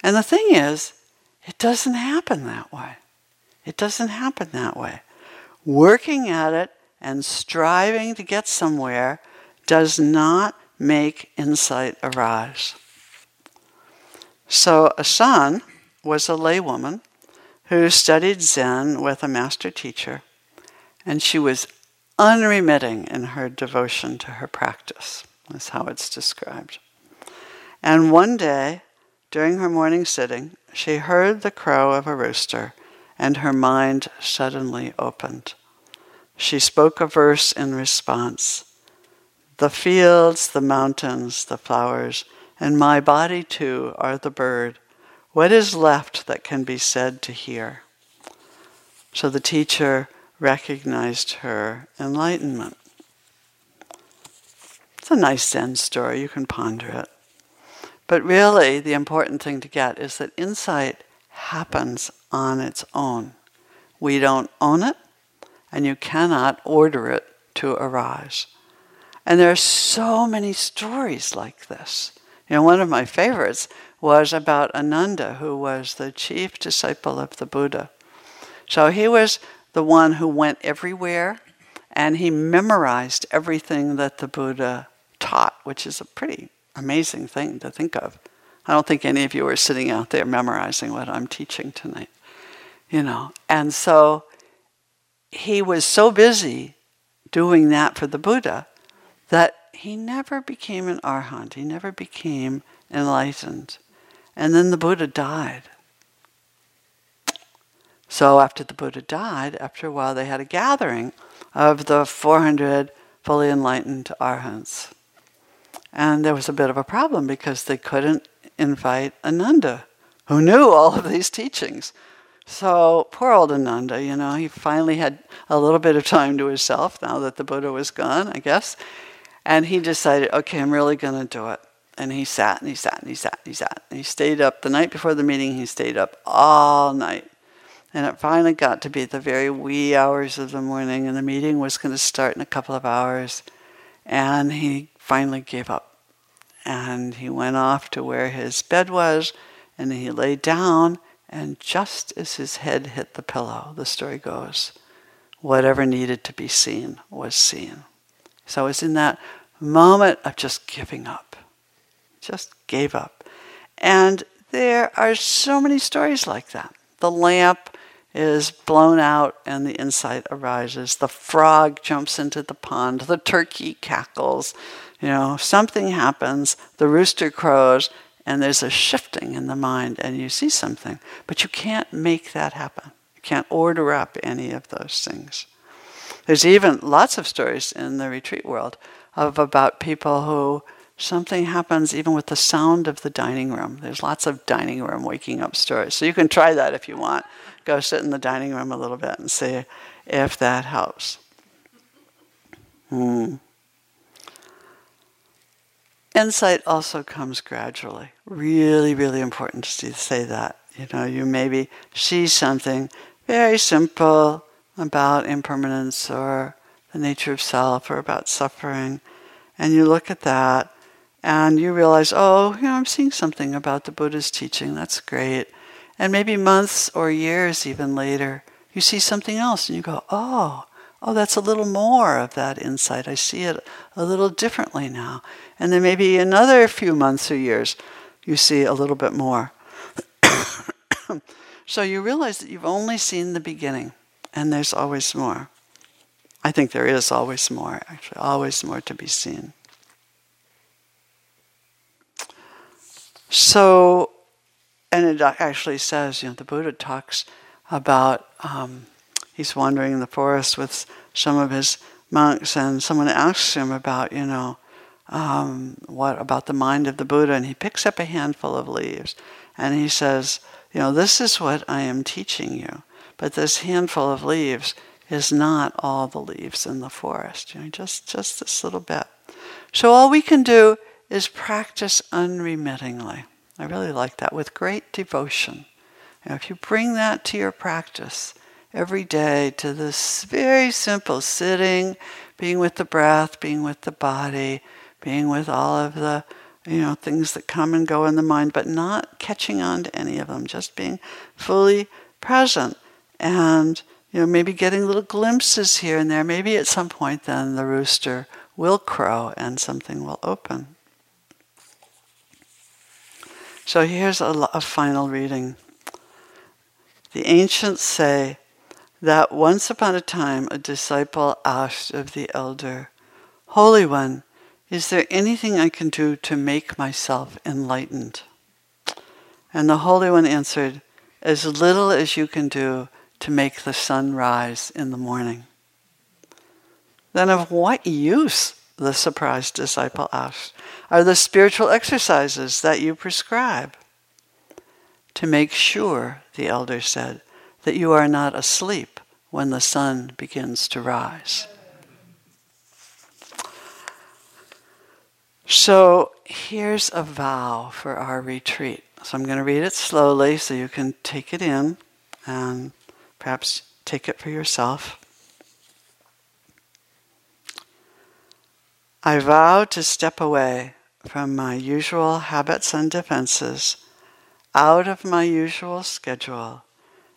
And 0.02 0.16
the 0.16 0.22
thing 0.22 0.46
is, 0.50 0.92
it 1.46 1.58
doesn't 1.58 1.94
happen 1.94 2.44
that 2.46 2.72
way. 2.72 2.96
It 3.64 3.76
doesn't 3.76 4.08
happen 4.08 4.48
that 4.52 4.76
way. 4.76 5.02
Working 5.64 6.28
at 6.28 6.52
it 6.52 6.70
and 7.00 7.24
striving 7.24 8.14
to 8.14 8.22
get 8.22 8.48
somewhere 8.48 9.20
does 9.66 9.98
not 9.98 10.58
make 10.78 11.30
insight 11.36 11.96
arise. 12.02 12.74
So, 14.48 14.90
Asan 14.98 15.62
was 16.02 16.28
a 16.28 16.32
laywoman 16.32 17.02
who 17.64 17.90
studied 17.90 18.40
Zen 18.40 19.02
with 19.02 19.22
a 19.22 19.28
master 19.28 19.70
teacher, 19.70 20.22
and 21.04 21.20
she 21.20 21.38
was 21.38 21.66
unremitting 22.18 23.06
in 23.06 23.24
her 23.24 23.48
devotion 23.48 24.18
to 24.18 24.32
her 24.32 24.46
practice, 24.46 25.24
is 25.54 25.70
how 25.70 25.84
it's 25.84 26.10
described. 26.10 26.78
And 27.82 28.10
one 28.10 28.36
day, 28.36 28.82
during 29.30 29.58
her 29.58 29.68
morning 29.68 30.04
sitting, 30.04 30.56
she 30.72 30.96
heard 30.96 31.42
the 31.42 31.50
crow 31.50 31.92
of 31.92 32.06
a 32.06 32.16
rooster, 32.16 32.74
and 33.18 33.38
her 33.38 33.52
mind 33.52 34.08
suddenly 34.20 34.92
opened. 34.98 35.54
She 36.36 36.58
spoke 36.58 37.00
a 37.00 37.06
verse 37.06 37.52
in 37.52 37.74
response 37.74 38.64
The 39.58 39.70
fields, 39.70 40.48
the 40.48 40.60
mountains, 40.60 41.44
the 41.44 41.58
flowers, 41.58 42.24
and 42.60 42.78
my 42.78 43.00
body 43.00 43.42
too 43.42 43.94
are 43.98 44.16
the 44.16 44.30
bird. 44.30 44.78
What 45.32 45.52
is 45.52 45.74
left 45.74 46.26
that 46.26 46.44
can 46.44 46.64
be 46.64 46.78
said 46.78 47.22
to 47.22 47.32
hear? 47.32 47.82
So 49.12 49.28
the 49.28 49.40
teacher 49.40 50.08
recognized 50.40 51.34
her 51.34 51.88
enlightenment. 51.98 52.76
It's 54.98 55.10
a 55.10 55.16
nice 55.16 55.48
Zen 55.48 55.76
story, 55.76 56.20
you 56.20 56.28
can 56.28 56.46
ponder 56.46 56.88
it. 56.88 57.08
But 58.06 58.22
really, 58.22 58.80
the 58.80 58.94
important 58.94 59.42
thing 59.42 59.60
to 59.60 59.68
get 59.68 59.98
is 59.98 60.18
that 60.18 60.32
insight 60.36 61.04
happens 61.28 62.10
on 62.32 62.60
its 62.60 62.84
own. 62.94 63.34
We 64.00 64.18
don't 64.18 64.50
own 64.60 64.82
it, 64.82 64.96
and 65.72 65.84
you 65.84 65.96
cannot 65.96 66.60
order 66.64 67.10
it 67.10 67.26
to 67.54 67.72
arise. 67.72 68.46
And 69.26 69.38
there 69.38 69.50
are 69.50 69.56
so 69.56 70.26
many 70.26 70.52
stories 70.52 71.34
like 71.34 71.66
this. 71.66 72.12
You 72.48 72.56
know, 72.56 72.62
one 72.62 72.80
of 72.80 72.88
my 72.88 73.04
favorites 73.04 73.68
was 74.00 74.32
about 74.32 74.74
Ananda, 74.74 75.34
who 75.34 75.56
was 75.56 75.94
the 75.94 76.12
chief 76.12 76.58
disciple 76.58 77.18
of 77.18 77.36
the 77.36 77.46
Buddha. 77.46 77.90
So 78.68 78.90
he 78.90 79.08
was 79.08 79.38
the 79.78 79.84
one 79.84 80.14
who 80.14 80.26
went 80.26 80.58
everywhere 80.62 81.38
and 81.92 82.16
he 82.16 82.30
memorized 82.30 83.24
everything 83.30 83.94
that 83.94 84.18
the 84.18 84.26
Buddha 84.26 84.88
taught, 85.20 85.54
which 85.62 85.86
is 85.86 86.00
a 86.00 86.04
pretty 86.04 86.48
amazing 86.74 87.28
thing 87.28 87.60
to 87.60 87.70
think 87.70 87.94
of. 87.94 88.18
I 88.66 88.72
don't 88.72 88.88
think 88.88 89.04
any 89.04 89.22
of 89.22 89.34
you 89.34 89.46
are 89.46 89.54
sitting 89.54 89.88
out 89.88 90.10
there 90.10 90.24
memorizing 90.24 90.92
what 90.92 91.08
I'm 91.08 91.28
teaching 91.28 91.70
tonight. 91.70 92.10
You 92.90 93.04
know, 93.04 93.30
and 93.48 93.72
so 93.72 94.24
he 95.30 95.62
was 95.62 95.84
so 95.84 96.10
busy 96.10 96.74
doing 97.30 97.68
that 97.68 97.96
for 97.96 98.08
the 98.08 98.18
Buddha 98.18 98.66
that 99.28 99.54
he 99.72 99.94
never 99.94 100.40
became 100.40 100.88
an 100.88 100.98
arhat. 101.04 101.54
He 101.54 101.62
never 101.62 101.92
became 101.92 102.64
enlightened. 102.90 103.78
And 104.34 104.52
then 104.56 104.72
the 104.72 104.76
Buddha 104.76 105.06
died. 105.06 105.62
So 108.08 108.40
after 108.40 108.64
the 108.64 108.74
Buddha 108.74 109.02
died, 109.02 109.56
after 109.56 109.86
a 109.86 109.92
while, 109.92 110.14
they 110.14 110.24
had 110.24 110.40
a 110.40 110.44
gathering 110.44 111.12
of 111.54 111.84
the 111.84 112.06
400 112.06 112.90
fully 113.22 113.50
enlightened 113.50 114.10
arhats. 114.18 114.94
And 115.92 116.24
there 116.24 116.34
was 116.34 116.48
a 116.48 116.52
bit 116.52 116.70
of 116.70 116.76
a 116.76 116.84
problem 116.84 117.26
because 117.26 117.64
they 117.64 117.76
couldn't 117.76 118.28
invite 118.56 119.12
Ananda, 119.24 119.86
who 120.26 120.40
knew 120.40 120.68
all 120.70 120.98
of 120.98 121.08
these 121.08 121.30
teachings. 121.30 121.92
So 122.46 123.08
poor 123.10 123.32
old 123.32 123.52
Ananda, 123.52 124.02
you 124.02 124.16
know, 124.16 124.34
he 124.34 124.48
finally 124.48 124.96
had 124.96 125.18
a 125.50 125.58
little 125.58 125.78
bit 125.78 125.96
of 125.96 126.04
time 126.04 126.38
to 126.38 126.46
himself 126.46 127.00
now 127.02 127.18
that 127.18 127.36
the 127.36 127.44
Buddha 127.44 127.70
was 127.70 127.90
gone, 127.90 128.28
I 128.28 128.38
guess. 128.38 128.74
And 129.44 129.66
he 129.66 129.80
decided, 129.80 130.32
okay, 130.32 130.58
I'm 130.58 130.70
really 130.70 130.96
going 130.96 131.20
to 131.20 131.26
do 131.26 131.48
it. 131.50 131.60
And 131.98 132.10
he 132.12 132.24
sat 132.24 132.60
and 132.60 132.68
he 132.68 132.74
sat 132.74 133.00
and 133.00 133.08
he 133.08 133.14
sat 133.14 133.38
and 133.44 133.50
he 133.50 133.54
sat. 133.54 133.82
And 133.90 133.98
he 133.98 134.02
stayed 134.02 134.40
up 134.40 134.62
the 134.62 134.70
night 134.70 134.90
before 134.90 135.14
the 135.14 135.22
meeting, 135.22 135.56
he 135.56 135.66
stayed 135.66 135.98
up 135.98 136.16
all 136.24 136.94
night. 136.94 137.30
And 137.94 138.06
it 138.06 138.20
finally 138.20 138.52
got 138.52 138.82
to 138.82 138.90
be 138.90 139.04
the 139.04 139.20
very 139.20 139.48
wee 139.50 139.96
hours 139.96 140.38
of 140.38 140.50
the 140.50 140.60
morning, 140.60 141.06
and 141.06 141.16
the 141.16 141.22
meeting 141.22 141.58
was 141.58 141.78
going 141.78 141.94
to 141.94 141.98
start 141.98 142.36
in 142.36 142.42
a 142.42 142.46
couple 142.46 142.74
of 142.74 142.84
hours. 142.84 143.42
And 144.04 144.52
he 144.52 144.88
finally 144.98 145.40
gave 145.40 145.70
up. 145.70 145.96
And 146.64 147.14
he 147.14 147.30
went 147.30 147.56
off 147.56 147.90
to 147.90 148.02
where 148.02 148.28
his 148.28 148.60
bed 148.60 148.90
was, 148.90 149.32
and 149.78 149.92
he 149.92 150.10
lay 150.10 150.36
down, 150.36 150.98
and 151.28 151.58
just 151.60 152.12
as 152.16 152.36
his 152.36 152.58
head 152.58 152.88
hit 152.88 153.14
the 153.14 153.22
pillow, 153.22 153.72
the 153.76 153.86
story 153.86 154.18
goes, 154.18 154.72
whatever 155.40 155.86
needed 155.86 156.24
to 156.24 156.32
be 156.32 156.48
seen 156.48 157.00
was 157.10 157.34
seen. 157.34 157.84
So 158.44 158.64
it 158.64 158.68
was 158.68 158.82
in 158.82 158.94
that 158.94 159.18
moment 159.60 160.18
of 160.24 160.36
just 160.36 160.66
giving 160.66 161.06
up. 161.06 161.36
Just 162.20 162.54
gave 162.66 162.94
up. 162.94 163.24
And 163.76 164.24
there 164.50 164.90
are 164.98 165.14
so 165.14 165.60
many 165.60 165.78
stories 165.78 166.26
like 166.26 166.50
that. 166.50 166.74
The 167.00 167.10
lamp 167.10 167.76
is 168.14 168.50
blown 168.50 168.98
out 168.98 169.36
and 169.44 169.66
the 169.66 169.74
insight 169.74 170.26
arises. 170.30 170.96
The 170.96 171.08
frog 171.08 171.82
jumps 171.82 172.18
into 172.18 172.42
the 172.42 172.54
pond. 172.54 173.02
The 173.02 173.18
turkey 173.18 173.74
cackles. 173.74 174.54
You 175.00 175.08
know, 175.08 175.36
something 175.36 175.90
happens, 175.90 176.56
the 176.78 176.88
rooster 176.88 177.30
crows, 177.30 177.90
and 178.26 178.42
there's 178.42 178.62
a 178.62 178.70
shifting 178.70 179.34
in 179.34 179.46
the 179.46 179.56
mind, 179.56 179.98
and 180.00 180.16
you 180.16 180.28
see 180.28 180.48
something. 180.48 180.98
But 181.26 181.42
you 181.42 181.48
can't 181.48 181.92
make 181.92 182.32
that 182.32 182.52
happen. 182.54 182.90
You 183.14 183.22
can't 183.22 183.46
order 183.48 183.92
up 183.92 184.18
any 184.22 184.50
of 184.50 184.68
those 184.68 185.02
things. 185.04 185.46
There's 186.26 186.44
even 186.44 186.80
lots 186.82 187.16
of 187.16 187.26
stories 187.26 187.72
in 187.72 187.98
the 187.98 188.10
retreat 188.10 188.44
world 188.44 188.76
of 189.16 189.38
about 189.38 189.80
people 189.80 190.24
who 190.24 190.62
something 190.98 191.46
happens 191.46 191.94
even 191.94 192.12
with 192.12 192.26
the 192.26 192.36
sound 192.36 192.86
of 192.86 193.02
the 193.02 193.10
dining 193.10 193.52
room. 193.52 193.78
There's 193.80 194.02
lots 194.02 194.26
of 194.26 194.44
dining 194.44 194.82
room 194.82 195.04
waking 195.04 195.40
up 195.40 195.56
stories. 195.56 195.94
So 195.94 196.04
you 196.04 196.12
can 196.12 196.28
try 196.28 196.52
that 196.54 196.74
if 196.74 196.88
you 196.88 196.96
want. 196.96 197.24
Go 197.68 197.80
sit 197.80 198.02
in 198.02 198.08
the 198.08 198.18
dining 198.18 198.54
room 198.54 198.72
a 198.72 198.78
little 198.78 198.96
bit 198.96 199.18
and 199.18 199.30
see 199.30 199.66
if 200.06 200.38
that 200.38 200.64
helps. 200.64 201.18
Hmm. 202.88 203.34
Insight 206.14 206.62
also 206.66 207.02
comes 207.02 207.42
gradually. 207.42 208.12
Really, 208.24 208.94
really 208.94 209.20
important 209.20 209.64
to 209.64 209.92
say 209.92 210.24
that. 210.24 210.56
You 210.78 210.86
know, 210.94 211.04
you 211.04 211.26
maybe 211.26 211.68
see 211.94 212.26
something 212.26 212.88
very 213.26 213.58
simple 213.58 214.46
about 214.78 215.26
impermanence 215.26 216.10
or 216.10 216.56
the 216.94 216.98
nature 216.98 217.34
of 217.34 217.42
self 217.42 217.90
or 217.90 217.98
about 217.98 218.30
suffering, 218.30 219.02
and 219.58 219.74
you 219.74 219.84
look 219.84 220.10
at 220.10 220.22
that 220.22 220.72
and 221.22 221.60
you 221.60 221.74
realize, 221.74 222.14
oh, 222.16 222.54
you 222.56 222.62
know, 222.62 222.72
I'm 222.72 222.86
seeing 222.86 223.10
something 223.10 223.54
about 223.54 223.84
the 223.84 223.92
Buddha's 223.92 224.30
teaching. 224.30 224.74
That's 224.74 225.00
great. 225.00 225.48
And 225.98 226.12
maybe 226.12 226.36
months 226.36 226.88
or 226.90 227.10
years 227.10 227.66
even 227.66 227.94
later, 227.94 228.44
you 228.72 228.80
see 228.80 228.98
something 228.98 229.36
else 229.36 229.68
and 229.68 229.76
you 229.76 229.82
go, 229.82 230.04
oh, 230.10 230.64
oh, 231.02 231.14
that's 231.14 231.36
a 231.36 231.40
little 231.40 231.66
more 231.66 232.18
of 232.18 232.34
that 232.34 232.60
insight. 232.60 233.08
I 233.08 233.14
see 233.14 233.42
it 233.42 233.66
a 233.96 234.04
little 234.04 234.28
differently 234.28 234.88
now. 234.88 235.22
And 235.58 235.72
then 235.72 235.82
maybe 235.82 236.16
another 236.18 236.68
few 236.68 236.94
months 236.94 237.30
or 237.30 237.36
years, 237.36 237.76
you 238.24 238.36
see 238.36 238.62
a 238.62 238.74
little 238.74 238.96
bit 238.96 239.12
more. 239.12 239.52
so 241.66 241.82
you 241.82 242.02
realize 242.02 242.38
that 242.38 242.50
you've 242.50 242.64
only 242.64 242.98
seen 242.98 243.32
the 243.32 243.40
beginning, 243.40 243.92
and 244.34 244.52
there's 244.52 244.74
always 244.74 245.14
more. 245.14 245.48
I 246.44 246.52
think 246.52 246.70
there 246.70 246.86
is 246.86 247.10
always 247.10 247.50
more, 247.50 247.80
actually, 247.88 248.18
always 248.18 248.62
more 248.62 248.80
to 248.82 248.94
be 248.94 249.06
seen. 249.06 249.52
So, 253.30 254.10
and 254.90 255.06
it 255.06 255.20
actually 255.20 255.78
says, 255.78 256.22
you 256.22 256.28
know, 256.28 256.34
the 256.34 256.44
Buddha 256.44 256.72
talks 256.72 257.24
about 257.70 258.26
um, 258.40 258.86
he's 259.34 259.54
wandering 259.54 259.92
in 259.92 260.00
the 260.00 260.06
forest 260.06 260.56
with 260.56 260.86
some 261.12 261.36
of 261.36 261.50
his 261.50 261.78
monks, 262.10 262.56
and 262.56 262.82
someone 262.82 263.08
asks 263.08 263.54
him 263.54 263.70
about, 263.70 264.12
you 264.12 264.24
know, 264.24 264.56
um, 265.08 265.76
what 265.86 266.20
about 266.20 266.46
the 266.46 266.52
mind 266.52 266.86
of 266.86 266.96
the 266.96 267.04
Buddha, 267.04 267.32
and 267.32 267.46
he 267.46 267.54
picks 267.54 267.86
up 267.86 267.98
a 267.98 268.04
handful 268.04 268.54
of 268.54 268.68
leaves, 268.68 269.14
and 269.56 269.74
he 269.74 269.88
says, 269.88 270.40
you 270.72 270.80
know, 270.80 270.92
this 270.92 271.20
is 271.20 271.40
what 271.40 271.64
I 271.68 271.82
am 271.82 272.04
teaching 272.04 272.52
you, 272.52 272.82
but 273.16 273.34
this 273.34 273.58
handful 273.58 274.10
of 274.10 274.22
leaves 274.24 274.74
is 275.10 275.32
not 275.32 275.72
all 275.78 276.06
the 276.06 276.20
leaves 276.20 276.66
in 276.66 276.80
the 276.80 276.90
forest. 276.90 277.54
You 277.54 277.62
know, 277.62 277.68
just 277.68 278.06
just 278.08 278.40
this 278.40 278.62
little 278.62 278.80
bit. 278.80 279.06
So 279.72 279.92
all 279.92 280.10
we 280.10 280.22
can 280.22 280.42
do 280.42 280.76
is 281.08 281.28
practice 281.28 282.02
unremittingly. 282.12 283.24
I 283.58 283.64
really 283.64 283.92
like 283.92 284.18
that 284.18 284.32
with 284.32 284.54
great 284.54 284.92
devotion. 284.92 285.66
Know, 286.28 286.34
if 286.34 286.50
you 286.50 286.56
bring 286.56 286.94
that 286.94 287.24
to 287.26 287.38
your 287.38 287.52
practice 287.52 288.34
every 288.74 289.04
day 289.04 289.50
to 289.56 289.72
this 289.72 290.24
very 290.24 290.70
simple 290.70 291.20
sitting, 291.20 291.96
being 292.36 292.58
with 292.58 292.74
the 292.74 292.84
breath, 292.84 293.40
being 293.40 293.62
with 293.62 293.80
the 293.82 293.92
body, 293.92 294.60
being 295.00 295.28
with 295.28 295.48
all 295.48 295.76
of 295.78 295.94
the 295.94 296.24
you 296.66 296.80
know 296.82 296.94
things 296.94 297.32
that 297.32 297.46
come 297.46 297.72
and 297.72 297.88
go 297.88 298.04
in 298.04 298.16
the 298.16 298.22
mind, 298.22 298.52
but 298.52 298.66
not 298.66 299.18
catching 299.18 299.62
on 299.62 299.84
to 299.84 299.96
any 299.96 300.18
of 300.18 300.26
them, 300.26 300.46
just 300.46 300.76
being 300.76 301.00
fully 301.34 301.88
present 302.20 302.76
and 303.18 303.82
you 304.12 304.20
know 304.20 304.26
maybe 304.26 304.52
getting 304.52 304.86
little 304.86 305.02
glimpses 305.02 305.78
here 305.78 305.96
and 305.96 306.10
there. 306.10 306.24
Maybe 306.24 306.56
at 306.56 306.66
some 306.66 306.90
point 306.90 307.24
then 307.24 307.56
the 307.56 307.64
rooster 307.64 308.26
will 308.56 308.78
crow 308.78 309.32
and 309.36 309.58
something 309.58 310.04
will 310.04 310.18
open. 310.22 310.76
So 313.68 313.86
here's 313.86 314.22
a, 314.22 314.48
a 314.54 314.62
final 314.62 315.10
reading. 315.10 315.56
The 317.12 317.26
ancients 317.26 317.82
say 317.82 318.38
that 319.02 319.30
once 319.30 319.68
upon 319.68 319.94
a 319.94 320.00
time 320.00 320.48
a 320.50 320.56
disciple 320.56 321.36
asked 321.44 321.92
of 321.92 322.14
the 322.14 322.30
elder, 322.32 322.88
Holy 323.48 323.84
One, 323.84 324.22
is 324.70 324.88
there 324.88 325.04
anything 325.10 325.58
I 325.58 325.68
can 325.68 325.90
do 325.90 326.16
to 326.16 326.34
make 326.34 326.78
myself 326.78 327.36
enlightened? 327.44 328.22
And 329.52 329.68
the 329.68 329.84
Holy 329.84 330.10
One 330.10 330.24
answered, 330.24 330.80
As 331.20 331.44
little 331.44 331.90
as 331.90 332.16
you 332.16 332.26
can 332.26 332.48
do 332.48 332.88
to 333.20 333.30
make 333.30 333.64
the 333.64 333.74
sun 333.74 334.14
rise 334.14 334.72
in 334.74 334.92
the 334.92 334.96
morning. 334.96 335.44
Then 337.12 337.28
of 337.28 337.50
what 337.50 337.86
use, 337.86 338.54
the 338.78 338.94
surprised 338.94 339.54
disciple 339.54 340.08
asked, 340.12 340.54
are 340.90 341.04
the 341.04 341.16
spiritual 341.16 341.68
exercises 341.68 342.62
that 342.62 342.80
you 342.80 342.94
prescribe? 342.94 343.76
To 345.14 345.26
make 345.26 345.52
sure, 345.52 346.22
the 346.36 346.46
elder 346.46 346.80
said, 346.80 347.20
that 347.64 347.76
you 347.76 347.92
are 347.92 348.08
not 348.08 348.34
asleep 348.34 349.00
when 349.30 349.50
the 349.50 349.60
sun 349.60 350.12
begins 350.16 350.68
to 350.68 350.80
rise. 350.80 351.46
So 355.44 356.12
here's 356.24 356.90
a 356.92 357.02
vow 357.02 357.70
for 357.72 357.96
our 357.96 358.20
retreat. 358.20 358.84
So 359.02 359.18
I'm 359.18 359.24
going 359.24 359.38
to 359.38 359.44
read 359.44 359.62
it 359.62 359.72
slowly 359.72 360.36
so 360.36 360.54
you 360.54 360.68
can 360.68 360.94
take 361.02 361.34
it 361.34 361.42
in 361.42 361.78
and 362.26 362.72
perhaps 363.18 363.62
take 363.84 364.08
it 364.08 364.18
for 364.18 364.30
yourself. 364.30 364.98
I 369.04 369.20
vow 369.20 369.64
to 369.64 369.82
step 369.84 370.20
away 370.20 370.74
from 371.06 371.36
my 371.36 371.54
usual 371.54 372.18
habits 372.18 372.74
and 372.74 372.90
defenses, 372.90 373.76
out 374.56 374.88
of 374.88 375.04
my 375.04 375.22
usual 375.22 375.84
schedule, 375.84 376.64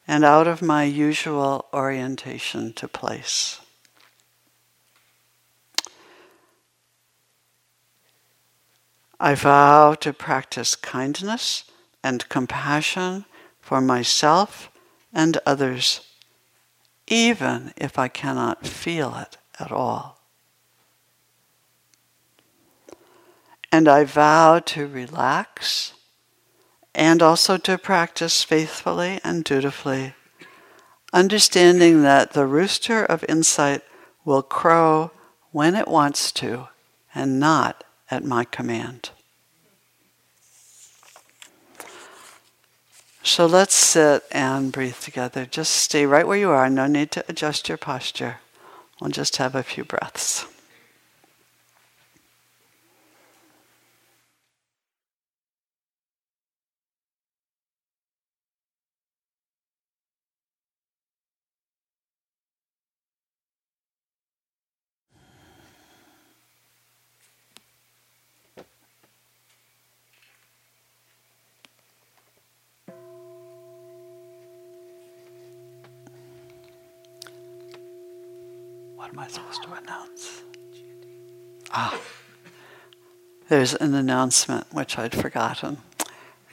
and 0.07 0.23
out 0.23 0.45
of 0.45 0.61
my 0.61 0.83
usual 0.83 1.65
orientation 1.73 2.73
to 2.73 2.87
place. 2.87 3.59
I 9.19 9.33
vow 9.33 9.95
to 9.95 10.13
practice 10.13 10.75
kindness 10.75 11.63
and 12.03 12.29
compassion 12.29 13.25
for 13.59 13.81
myself 13.81 14.69
and 15.11 15.39
others, 15.47 16.01
even 17.07 17.73
if 17.75 17.97
I 17.97 18.07
cannot 18.07 18.67
feel 18.67 19.15
it 19.15 19.37
at 19.59 19.71
all. 19.71 20.20
And 23.71 23.87
I 23.87 24.03
vow 24.03 24.59
to 24.59 24.87
relax 24.87 25.93
and 26.93 27.21
also 27.21 27.57
to 27.57 27.77
practice 27.77 28.43
faithfully 28.43 29.19
and 29.23 29.43
dutifully, 29.43 30.13
understanding 31.13 32.03
that 32.03 32.33
the 32.33 32.45
rooster 32.45 33.05
of 33.05 33.23
insight 33.29 33.81
will 34.25 34.43
crow 34.43 35.11
when 35.51 35.75
it 35.75 35.87
wants 35.87 36.31
to 36.33 36.67
and 37.15 37.39
not 37.39 37.83
at 38.09 38.25
my 38.25 38.43
command. 38.43 39.11
So 43.23 43.45
let's 43.45 43.75
sit 43.75 44.23
and 44.31 44.71
breathe 44.71 44.97
together. 44.97 45.45
Just 45.45 45.71
stay 45.71 46.05
right 46.05 46.27
where 46.27 46.37
you 46.37 46.49
are. 46.49 46.69
No 46.69 46.87
need 46.87 47.11
to 47.11 47.23
adjust 47.29 47.69
your 47.69 47.77
posture. 47.77 48.37
We'll 48.99 49.11
just 49.11 49.37
have 49.37 49.55
a 49.55 49.63
few 49.63 49.85
breaths. 49.85 50.45
What 79.01 79.13
am 79.13 79.19
I 79.19 79.27
supposed 79.29 79.63
to 79.63 79.73
announce? 79.73 80.43
Ah, 81.71 81.99
there's 83.49 83.73
an 83.73 83.95
announcement 83.95 84.67
which 84.71 84.95
I'd 84.95 85.19
forgotten. 85.19 85.79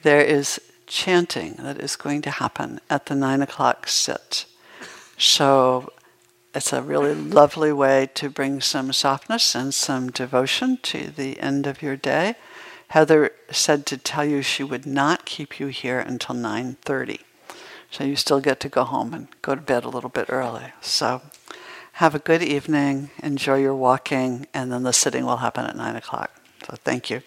There 0.03 0.23
is 0.23 0.59
chanting 0.87 1.57
that 1.59 1.79
is 1.79 1.95
going 1.95 2.23
to 2.23 2.31
happen 2.31 2.81
at 2.89 3.05
the 3.05 3.15
nine 3.15 3.43
o'clock 3.43 3.87
sit. 3.87 4.47
So 5.19 5.93
it's 6.55 6.73
a 6.73 6.81
really 6.81 7.15
lovely 7.15 7.71
way 7.71 8.09
to 8.15 8.31
bring 8.31 8.63
some 8.63 8.95
softness 8.95 9.55
and 9.55 9.75
some 9.75 10.11
devotion 10.11 10.79
to 10.85 11.11
the 11.11 11.39
end 11.41 11.67
of 11.67 11.83
your 11.83 11.97
day. 11.97 12.35
Heather 12.89 13.33
said 13.51 13.85
to 13.87 13.99
tell 13.99 14.25
you 14.25 14.41
she 14.41 14.65
would 14.65 14.87
not 14.87 15.27
keep 15.27 15.61
you 15.61 15.67
here 15.67 16.01
until 16.01 16.35
9:30. 16.35 17.21
So 17.91 18.05
you 18.05 18.17
still 18.17 18.41
get 18.41 18.59
to 18.61 18.71
go 18.71 18.85
home 18.85 19.13
and 19.13 19.29
go 19.43 19.55
to 19.55 19.61
bed 19.61 19.85
a 19.85 19.91
little 19.91 20.09
bit 20.09 20.31
early. 20.31 20.73
So 20.81 21.21
have 21.99 22.15
a 22.15 22.21
good 22.21 22.45
evening, 22.45 23.11
enjoy 23.25 23.57
your 23.57 23.75
walking, 23.75 24.47
and 24.55 24.71
then 24.71 24.85
the 24.85 24.93
sitting 24.93 25.25
will 25.25 25.39
happen 25.39 25.67
at 25.67 25.75
9 25.75 25.97
o'clock. 25.97 26.31
So 26.65 26.77
thank 26.85 27.11
you. 27.11 27.23